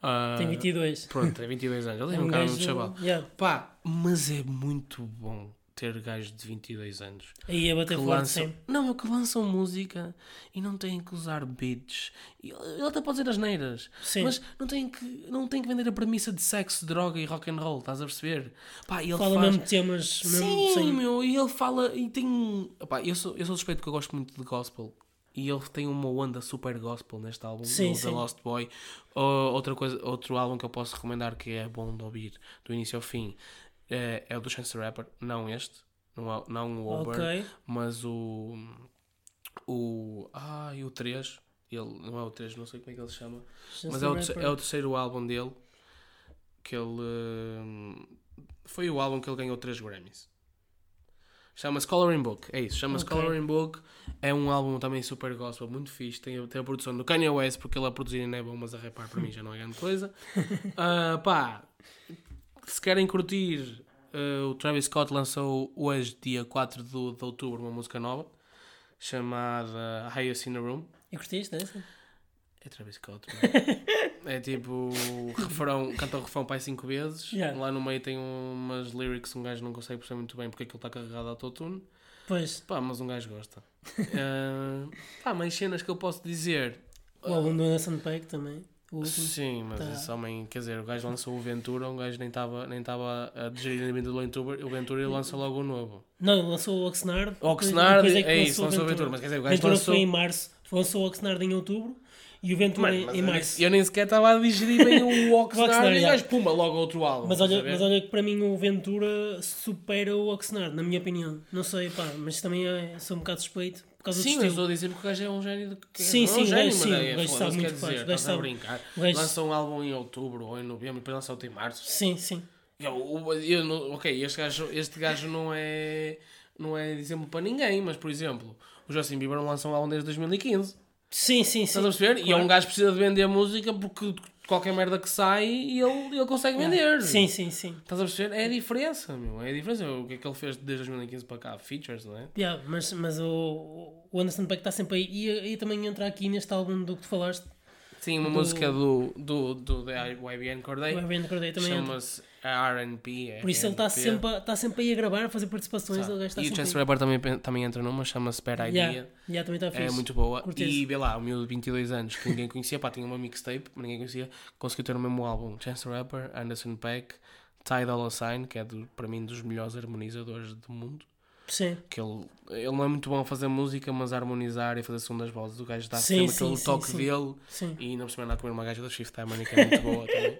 [0.00, 1.06] Ah, Tem 22.
[1.06, 2.94] Pronto, tem 22 anos, ele é É um, cara muito chaval.
[3.00, 3.26] yeah.
[3.36, 8.46] Pá, mas é muito bom ter gajos de 22 anos Aí a bater que lançam,
[8.48, 8.52] sim.
[8.66, 10.12] não, é que lançam música
[10.52, 12.10] e não têm que usar beats.
[12.42, 12.52] Ele
[12.84, 14.22] até pode dizer as neiras, Sim.
[14.24, 17.48] mas não tem, que, não tem que vender a premissa de sexo, droga e rock
[17.50, 18.52] and roll, estás a perceber?
[18.88, 19.46] Pá, ele Fala faz...
[19.50, 20.22] mesmo temas.
[20.24, 20.92] Mesmo, Sim, sim.
[20.92, 22.68] meu, e ele fala e tem.
[22.80, 24.92] Opá, eu, sou, eu sou suspeito que eu gosto muito de gospel.
[25.38, 28.10] E ele tem uma onda super gospel neste álbum, Sim, do The sim.
[28.10, 28.68] Lost Boy.
[29.14, 32.32] Ou outra coisa, outro álbum que eu posso recomendar que é bom de ouvir
[32.64, 33.36] do início ao fim
[33.88, 35.80] é, é o do Chance the Rapper, não este,
[36.16, 37.46] não, é- não o Over, Ok.
[37.66, 38.56] mas o.
[39.66, 40.28] O.
[40.32, 41.40] Ah, e o 3.
[41.70, 43.44] Ele, não é o 3, não sei como é que ele se chama.
[43.84, 45.52] Mas é o, é o terceiro álbum dele
[46.64, 47.00] que ele.
[47.00, 48.06] hum,
[48.64, 50.28] foi o álbum que ele ganhou 3 Grammys.
[51.60, 52.78] Chama-se Coloring Book, é isso.
[52.78, 53.16] Chama-se Ok.
[53.16, 53.80] Coloring Book.
[54.22, 56.20] É um álbum também super gospel, muito fixe.
[56.20, 58.56] Tem, a- tem a produção do Kanye West, porque ele a produzir ainda é bom,
[58.56, 60.14] mas a rapar para mim já não é grande coisa.
[60.76, 61.62] Ah, pá,
[62.64, 67.72] se querem curtir, ah, o Travis Scott lançou hoje, dia 4 de, de outubro, uma
[67.72, 68.24] música nova
[68.98, 70.84] chamada Highest in the Room.
[71.10, 71.82] E curtiste dessa?
[72.64, 73.20] É Travis Scott.
[73.32, 74.18] mano.
[74.26, 74.90] é tipo,
[75.36, 77.32] refrão, canta o refrão pai cinco vezes.
[77.32, 77.58] Yeah.
[77.58, 80.64] Lá no meio tem umas lyrics que um gajo não consegue perceber muito bem porque
[80.64, 81.82] aquilo está carregado a autotune.
[82.26, 83.62] Pois, Pá, mas um gajo gosta.
[84.14, 84.86] Ah,
[85.24, 86.76] pá, mais cenas que eu posso dizer.
[87.22, 88.62] o álbum do Anderson Paak também.
[88.90, 89.26] O último.
[89.26, 89.92] Sim, mas Tá.
[89.92, 93.30] esse homem, quer dizer, o gajo lançou o Ventura, um gajo nem estava nem tava
[93.34, 96.04] a digerir a vinda do Ventura, o Ventura ele lança logo o novo.
[96.18, 97.36] Não, lançou o Oxnard.
[97.40, 99.72] O Oxnard, depois é, que isso, lançou o Ventura, mas quer dizer, o gajo Ventura
[99.74, 99.94] lançou.
[99.94, 100.50] foi em março.
[100.72, 101.96] Lançou o Oxnard em outubro
[102.42, 103.62] e o Ventura Mano, em, em eu nem- março.
[103.62, 107.26] Eu nem sequer estava a digerir bem o Oxnard e gajo, puma, logo outro álbum.
[107.28, 111.40] Mas olha, mas olha que para mim o Ventura supera o Oxnard, na minha opinião.
[111.52, 114.48] Não sei, pá, mas também é, sou um bocado suspeito por causa Sim, do mas
[114.52, 116.42] estou a dizer porque o gajo é um gênio de que Sim, não é sim,
[116.42, 118.38] um gênio, mas sim, é, o gajo sabe muito dizer, mais, o gajo sabe.
[118.42, 118.80] brincar.
[118.96, 121.82] Gajo- Lança um álbum em outubro ou em novembro depois lança outro em março.
[121.84, 122.42] Sim, sim.
[122.78, 126.18] Eu, eu não- ok, este gajo, este gajo não é
[126.56, 128.56] não é exemplo para ninguém, mas por exemplo,
[128.88, 130.76] o Justin Bieber não lança um álbum desde 2015.
[131.10, 131.62] Sim, sim, sim.
[131.64, 132.18] Estás a perceber?
[132.18, 132.44] E é Claro.
[132.44, 134.14] um gajo que precisa de vender música porque
[134.46, 137.00] qualquer merda que sai ele, ele consegue vender.
[137.02, 137.74] Sim, sim, sim.
[137.82, 138.34] Estás a perceber?
[138.34, 139.40] É a diferença, meu.
[139.42, 139.88] É a diferença.
[139.90, 141.58] O que é que ele fez desde 2015 para cá?
[141.58, 142.28] Features, não é?
[142.36, 145.08] Yeah, mas, mas o, o Anderson Paak está sempre aí.
[145.10, 147.44] E aí também entra aqui neste álbum do que tu falaste,
[148.00, 150.94] Sim, uma do- música do, do, do, da YBN Corday.
[150.94, 151.84] O Evan Corday também entra.
[151.86, 153.30] Chama-se RP.
[153.30, 156.08] é Por isso ele está sempre, tá sempre aí a gravar, a fazer participações.
[156.08, 156.74] Ele está E o Chance.
[156.76, 158.82] Rapper também, também entra numa, chama-se Bad Idea.
[158.90, 159.94] Yeah, yeah, também está É fixe.
[159.94, 160.44] muito boa.
[160.56, 163.64] E vê lá, o meu de 22 anos que ninguém conhecia, pá, tinha uma mixtape,
[163.76, 165.56] ninguém conhecia, conseguiu ter o mesmo álbum.
[165.60, 167.16] Chance Rapper, Anderson Peck,
[167.64, 171.04] Ty Dolla Sign, que é do, para mim dos melhores harmonizadores do mundo.
[171.48, 171.76] Sim.
[171.90, 175.00] Que ele, ele não é muito bom a fazer música, mas a harmonizar e fazer
[175.00, 175.58] segundas vozes.
[175.60, 177.76] O gajo dá Sim, sempre aquele sim, toque sim, dele Sim.
[177.80, 180.38] e não percebe nada comer uma gaja da Shift Harmony, que é muito boa também.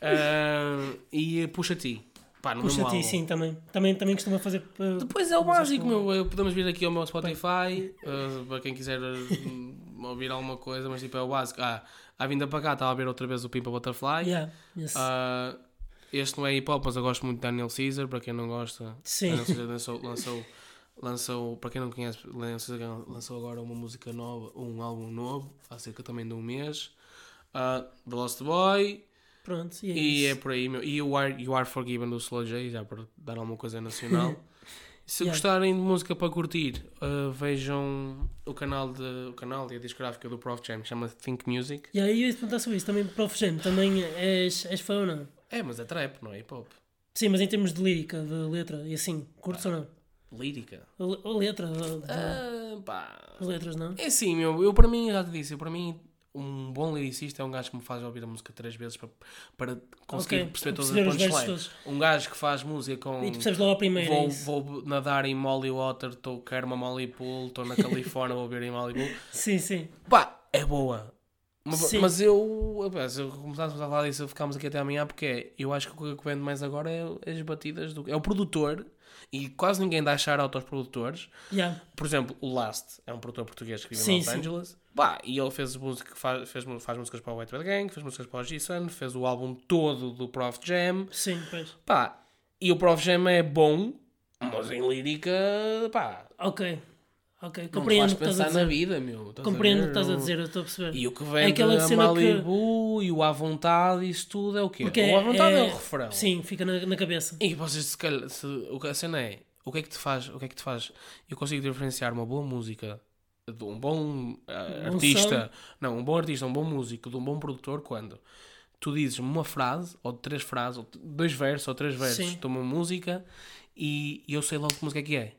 [0.00, 2.02] Ah, e Puxa-Ti.
[2.42, 3.56] Pá, no Puxa ti, sim, também.
[3.72, 4.62] Também, também costuma fazer.
[4.78, 6.26] uh, Depois é o básico, meu.
[6.26, 9.00] Podemos vir aqui ao meu Spotify eh, para quem quiser
[10.00, 11.60] ouvir alguma coisa, mas tipo é o básico.
[11.60, 11.82] Ah,
[12.16, 14.26] à vinda para cá estava a ver outra vez o Pimpa Butterfly.
[14.28, 14.94] yeah, yes.
[14.96, 15.56] Ah,
[16.12, 18.08] este não é hip hop, mas eu gosto muito de Daniel Caesar.
[18.08, 19.30] Para quem não gosta, Sim.
[19.30, 20.46] Daniel Caesar lançou, lançou,
[21.00, 22.78] lançou, para quem não conhece, Daniel Caesar
[23.08, 26.90] lançou agora uma música nova, um álbum novo, há cerca também de um mês.
[27.54, 29.04] Ah, The Lost Boy,
[29.42, 30.82] Pronto, e é e é por aí, meu.
[30.82, 34.34] E o Are, You Are Forgiven do Slow J, já para dar alguma coisa nacional.
[35.08, 35.36] Se Yeah.
[35.36, 40.28] gostarem de música para curtir, uh, vejam o canal, de, o canal e a discográfica
[40.28, 41.88] do Prof Jam, que chama Think Music.
[41.94, 43.38] E aí eu ia te perguntar sobre isso também, Prof.
[43.38, 45.28] Jam, também és, és fã ou não?
[45.50, 46.66] É, mas é trap, não é hip hop.
[47.14, 49.86] Sim, mas em termos de lírica, de letra, e assim, curtes ou não?
[50.32, 50.82] Lírica.
[50.98, 53.36] A, le- a letra, de, de- Ah, pá.
[53.40, 53.94] as letras, não?
[53.96, 54.62] É assim, meu.
[54.62, 55.98] Eu para mim, já te disse, eu, para mim,
[56.34, 59.08] um bom lyricista é um gajo que me faz ouvir a música três vezes para,
[59.56, 59.76] para
[60.06, 61.70] conseguir Ok, perceber todas as punchlines.
[61.86, 63.24] Um gajo que faz música com.
[63.24, 64.44] E tu percebes logo a primeira, é Vou, isso.
[64.44, 68.66] vou nadar em Molly Water, tô, quero uma Molly Pool, estou na Califórnia, vou beber
[68.66, 69.08] em Malibu.
[69.32, 69.88] Sim, sim.
[70.10, 71.14] Pá, é boa.
[71.66, 75.52] Mas, mas eu, pá, se começássemos a falar disso, ficámos aqui até amanhã, porque é,
[75.58, 78.08] eu acho que o que vende mais agora é as batidas do.
[78.08, 78.86] É o produtor,
[79.32, 81.28] e quase ninguém dá shout aos produtores.
[81.52, 81.80] Yeah.
[81.94, 84.38] Por exemplo, o Last é um produtor português que vive Sim, em Los sim.
[84.38, 84.78] Angeles.
[84.94, 88.02] Pá, e ele fez música, faz, fez, faz músicas para o White Bad Gang, fez
[88.02, 91.08] músicas para o G-Sun, fez o álbum todo do Prof Jam.
[91.10, 91.70] Sim, pois.
[91.84, 92.18] Pá,
[92.60, 93.92] e o Prof Jam é bom,
[94.40, 95.32] mas em lírica,
[95.92, 96.78] pá, Ok.
[97.42, 98.66] Ok, compreendo o que estás a pensar na dizer.
[98.66, 99.28] vida, meu.
[99.30, 100.94] Estás Compreendo o que estás a dizer, eu estou a perceber.
[100.96, 104.26] E o que É vem aquela da cena que- Malibu e o à vontade, isso
[104.28, 104.84] tudo é o quê?
[104.84, 106.10] Porque o à vontade é, o refrão.
[106.10, 107.36] Sim, fica na, na cabeça.
[107.40, 109.98] E vocês, se calhar, se, o que a cena é, o que é que te
[109.98, 110.90] faz, o que é que te faz,
[111.28, 112.98] eu consigo diferenciar uma boa música
[113.46, 114.38] de um bom Um
[114.94, 118.18] artista, não, um bom artista, um bom músico, de um bom produtor, quando
[118.80, 122.38] tu dizes uma frase, ou três frases, ou dois versos, ou três versos Sim.
[122.38, 123.24] de uma música,
[123.76, 125.34] e, e eu sei logo que música é que é.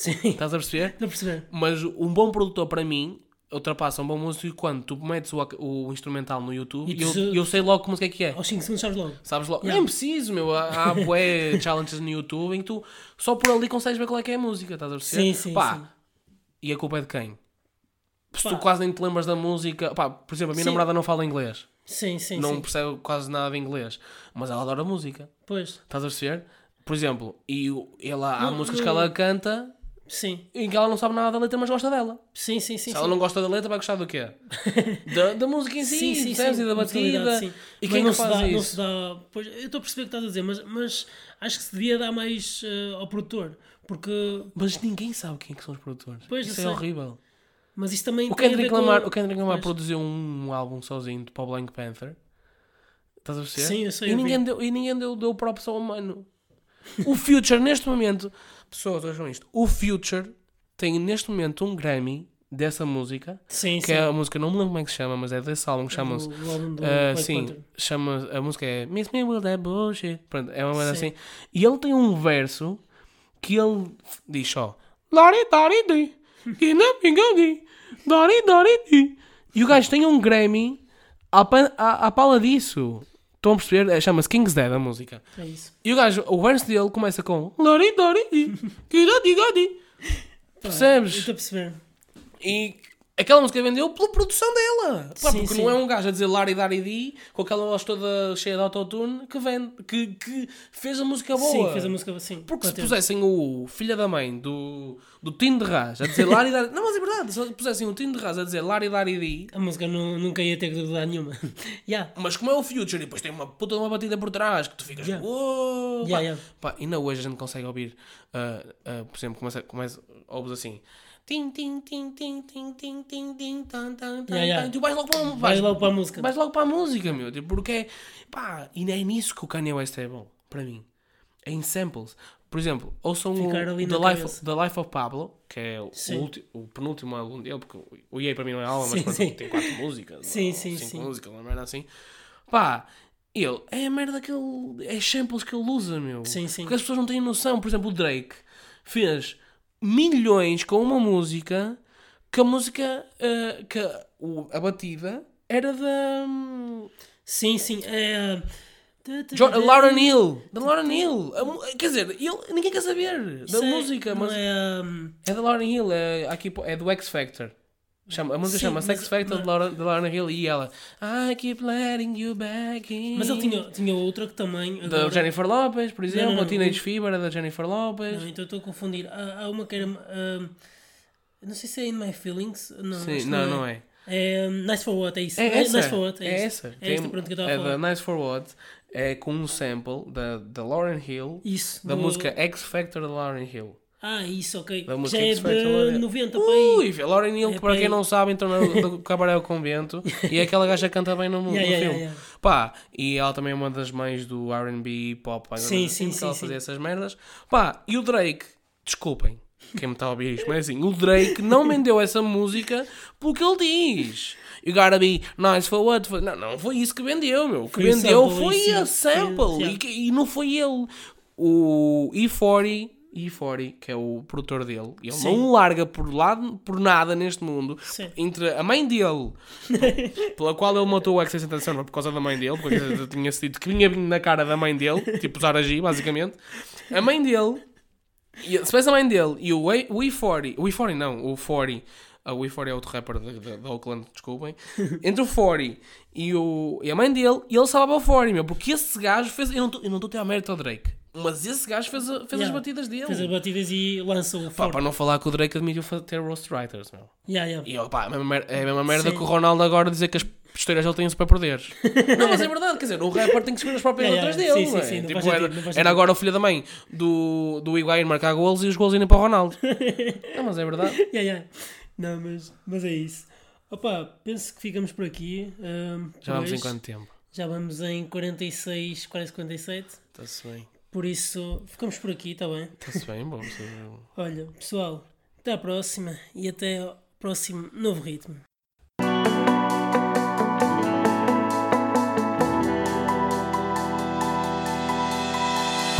[0.00, 0.90] Sim, Estás a perceber?
[0.90, 1.48] estou a perceber.
[1.50, 3.20] Mas um bom produtor para mim
[3.52, 7.36] ultrapassa um bom músico quando tu metes o, o instrumental no YouTube E eu, se-
[7.36, 8.32] eu sei logo que música é que é.
[8.32, 9.14] Aos 5 segundos sabes logo.
[9.22, 9.62] Sabes logo?
[9.64, 9.76] Yeah.
[9.78, 10.54] Nem preciso, meu.
[10.54, 12.82] Há, há bué challenges no YouTube em que tu
[13.18, 15.22] só por ali consegues ver qual é que é a música, estás a perceber?
[15.22, 15.82] Sim, sim, Pá, sim.
[16.62, 17.36] e a culpa é de quem?
[18.32, 18.50] Se Pá.
[18.50, 19.92] tu quase nem te lembras da música.
[19.94, 20.70] Pá, por exemplo, a minha Sim.
[20.70, 21.66] namorada não fala inglês.
[21.84, 22.60] Sim, sim, não sim.
[22.60, 23.98] percebe quase nada de inglês.
[24.32, 25.28] Mas ela adora música.
[25.44, 26.44] Pois, Estás a perceber?
[26.84, 27.68] Por exemplo, e
[28.00, 29.74] ela, há Não, músicas não- que ela canta
[30.10, 30.46] sim.
[30.54, 32.18] em que ela não sabe nada da letra, mas gosta dela.
[32.34, 32.90] Sim, sim, sim.
[32.90, 33.10] Se ela sim.
[33.10, 34.28] não gosta da letra, vai gostar do quê?
[35.14, 36.58] da, da música em si, Sim, sim, percebes?
[36.58, 37.38] E da batida.
[37.38, 37.52] sim.
[37.80, 38.52] E Mas quem não que se dá, isso?
[38.56, 41.06] Não se dá, pois, eu estou a perceber o que estás a dizer, mas, mas
[41.40, 43.56] acho que se devia dar mais eh, ao produtor.
[43.86, 44.10] Porque.
[44.54, 46.24] Mas ninguém sabe quem é que são os produtores.
[46.28, 46.72] Pois, Isso é sei.
[46.72, 47.18] horrível.
[47.74, 50.82] Mas isso também O tem Kendrick ver com- Lamar, o Kendrick Lamar produziu um álbum
[50.82, 52.14] sozinho para o Black Panther.
[53.18, 53.66] Estás a perceber?
[53.66, 54.44] Sim, eu sei, E eu ninguém, vi.
[54.44, 56.26] deu, e ninguém deu, deu props ao humano.
[57.06, 58.32] O Future, neste momento,
[58.70, 59.46] pessoas, vejam isto.
[59.52, 60.34] O Future
[60.76, 63.92] tem neste momento um Grammy dessa música, Sim, que sim.
[63.92, 65.86] é a música, não me lembro como é que se chama, mas é desse álbum
[65.86, 66.28] que chama-se.
[66.28, 66.34] Do
[66.84, 67.60] Ah, Black sim, Panther.
[67.76, 70.18] chama, a música é Miss Me With That Bullshit.
[70.28, 71.08] Pronto, é uma coisa Sim.
[71.08, 71.16] assim.
[71.54, 72.78] E ele tem um verso
[73.40, 73.94] que ele
[74.28, 74.76] diz só
[75.12, 76.14] Lari Dari Di,
[76.58, 77.62] Kinapingadi,
[78.06, 79.18] Dari Dari Di.
[79.54, 80.80] E o gajo tem um Grammy
[81.30, 83.00] à, pa- à, à pala disso.
[83.40, 83.90] Estão a perceber?
[83.90, 85.22] É, Chama-se King's Dead a música.
[85.38, 85.72] É isso.
[85.82, 88.52] E o gajo, o verso dele começa com Lari Dari Di,
[88.86, 89.68] Kinapingadi.
[89.96, 91.14] Pá, Percebes?
[91.16, 91.72] Estou a perceber.
[92.44, 92.76] E
[93.20, 95.10] aquela música vendeu pela produção dela.
[95.22, 95.62] Pá, Sim, porque sim.
[95.62, 98.62] não é um gajo a dizer Lari Dari Di com aquela voz toda cheia de
[98.62, 101.50] autotune que, vende, que, que fez a música boa.
[101.68, 102.42] Sim, fez a música assim.
[102.46, 106.50] Porque se pusessem o filho da mãe do, do Tino de Rás a dizer Lari
[106.50, 107.32] Dari Não, mas é verdade.
[107.32, 110.42] Se pusessem o Tino de Rás a dizer Lari Dari Di, A música nu- nunca
[110.42, 111.32] ia ter dudar nenhuma.
[111.88, 112.10] yeah.
[112.16, 114.66] mas como é o Future, e depois tem uma puta de uma batida por trás
[114.68, 115.06] que tu ficas.
[115.06, 115.26] Yeah.
[115.26, 116.20] "Uou", Yeah, pá.
[116.20, 116.42] yeah.
[116.60, 117.94] Pá, ainda hoje a gente consegue ouvir,
[118.32, 120.80] ah, ah, por exemplo, começa, começa, ouves assim.
[121.26, 124.68] Tim, tim, tim, tim, tim, tim, tim, tim, tan, tan, tan, Yeah.
[124.68, 126.20] Tu vais logo para, a- Vais logo para a música.
[126.22, 127.30] vais logo para a música, meu.
[127.30, 127.88] Tipo, porque é.
[128.30, 130.84] Pá, e é nisso que o Kanye West é bom, para mim.
[131.46, 132.16] É em samples.
[132.50, 134.44] Por exemplo, ouçam o The Life, cabeça.
[134.44, 137.78] The Life of Pablo, que é o, ulti- o penúltimo álbum dele, porque
[138.10, 139.30] o EA para mim não é álbum, mas Sim, pronto, sim.
[139.34, 141.00] tem quatro músicas, Sim, sim, cinco sim.
[141.00, 141.84] músicas, uma merda assim.
[142.50, 142.86] Pá,
[143.32, 146.24] ele, é a merda que ele, é samples que ele usa, meu.
[146.24, 146.62] Sim, sim.
[146.62, 147.60] Porque as pessoas não têm noção.
[147.60, 148.34] Por exemplo, o Drake
[148.82, 149.36] fez
[149.80, 151.76] milhões com uma música
[152.32, 153.78] que a música, eh, que
[154.18, 156.88] o- a batida era da hum,
[157.24, 157.80] Sim, sim.
[157.84, 158.42] É.
[159.32, 160.42] Jo- Lauren Hill.
[160.52, 161.32] Da Lauren Hill.
[161.78, 164.46] Quer dizer, ele, ninguém quer saber da é- música, mas é...
[164.46, 164.82] é.
[164.82, 165.90] hum, da Lauren Hill.
[165.92, 167.50] É, aqui, é do X Factor.
[168.10, 170.46] Chama, a música Sim, chama-se mas- X Factor mas- de Lauren, de Lauren Hill e
[170.46, 173.16] ela I keep letting you back in.
[173.16, 174.76] Mas ele tinha, tinha outra que também.
[174.88, 176.28] Da Agora, Jennifer Lopez, por exemplo.
[176.30, 176.42] não, não.
[176.42, 178.20] A Teenage Fever é da Jennifer Lopez.
[178.20, 179.06] Não, então estou a confundir.
[179.10, 179.86] Há, há uma que era.
[179.86, 180.48] hum,
[181.42, 182.72] não sei se é In My Feelings.
[182.78, 183.82] Não, Sim, não, não é.
[184.06, 185.40] É hum, Nice for What, é isso.
[185.40, 185.76] É essa.
[185.76, 186.68] Nice for What, é, é essa.
[186.68, 187.76] É Tem- esta pronto que eu estava é a falar.
[187.78, 188.54] da Nice for What.
[188.92, 191.40] É com um sample da, da Lauren Hill.
[191.44, 191.86] Isso.
[191.86, 193.76] Da do- música X Factor da Lauren Hill.
[194.02, 194.84] Ah, isso, ok.
[194.84, 195.92] Da música Já é Factor.
[195.92, 196.76] de 90 para aí.
[196.78, 197.90] Ui, a Lauren Hill, É que para para quem aí.
[197.90, 201.28] não sabe, entrou no, do Cabaré ao Convento e é aquela gaja que canta bem
[201.28, 201.98] no, no Yeah, yeah, filme.
[202.00, 202.38] yeah, yeah.
[202.40, 205.46] Pá, e ela também é uma das mães do RB pop.
[205.58, 206.40] Sim, assim, sim, que sim, ela sim.
[206.40, 207.16] fazia essas merdas.
[207.50, 208.46] Pá, e o Drake,
[208.86, 209.38] desculpem
[209.76, 212.86] quem me está a ouvir isto, mas é assim, o Drake não vendeu essa música
[213.20, 214.34] pelo que ele diz.
[214.64, 216.08] You gotta be nice for what?
[216.08, 217.64] for-" Não, não foi isso que vendeu, meu.
[217.64, 219.56] O que Foi o vendeu sample, foi sim, a sim, sample.
[219.66, 219.74] sim.
[219.74, 220.86] E, que- e não foi ele.
[221.36, 225.24] O E40, E40, que é o produtor dele, ele Sim.
[225.36, 227.76] não larga por lado por nada neste mundo.
[227.82, 228.10] Sim.
[228.16, 229.32] Entre a mãe dele,
[230.36, 233.30] pela qual ele matou o X-60 Server por causa da mãe dele, porque eu tinha
[233.30, 236.36] dito que vinha na cara da mãe dele, tipo Zara G, basicamente.
[236.90, 237.62] A mãe dele,
[238.44, 241.36] e, se tivesse a mãe dele e o, E- o E40, o E40 não, o
[241.36, 241.82] 40,
[242.24, 244.54] ah, o E40 é outro rapper da Oakland, desculpem.
[245.02, 245.78] Entre o 40
[246.14, 249.50] e, o, e a mãe dele, ele salvava o 40, meu, porque esse gajo fez.
[249.50, 251.90] Eu não tô- eu não estou a ter a mérito ao Drake, mas esse gajo
[251.90, 252.52] fez, a- fez as Yeah.
[252.54, 253.06] batidas dele.
[253.06, 256.18] Fez as batidas e lança o Pá, para não falar que o Drake admitiu ter
[256.20, 257.08] roast writers, meu.
[257.28, 257.68] Yeah, yeah.
[257.68, 259.16] E opá, a mesma mer- é a mesma merda Sim.
[259.16, 261.70] que o Ronaldo agora dizer que as pisteiras dele têm superpoderes.
[262.18, 264.54] não, mas é verdade, quer dizer, o rapper tem que escolher as próprias letras yeah,
[264.54, 264.82] dele, sim, não é?
[264.84, 268.32] sim, sim, Tipo, era, sentido, era agora o filho da mãe do, do Higuaín marcar
[268.34, 269.56] golos e os gols irem para o Ronaldo.
[270.36, 270.96] não, mas é verdade.
[271.14, 271.44] Yeah, yeah.
[271.98, 273.26] Não, mas, mas é isso.
[273.70, 275.52] Opa, penso que ficamos por aqui.
[275.60, 277.06] hum, Já vamos em quanto tempo?
[277.32, 279.86] Já vamos em 46, quase 47.
[280.12, 280.66] Está-se bem.
[280.90, 282.64] Por isso, ficamos por aqui, está bem?
[282.64, 283.40] Está-se bem, bom.
[284.16, 285.06] Olha, pessoal,
[285.38, 288.40] até à próxima e até ao próximo novo ritmo.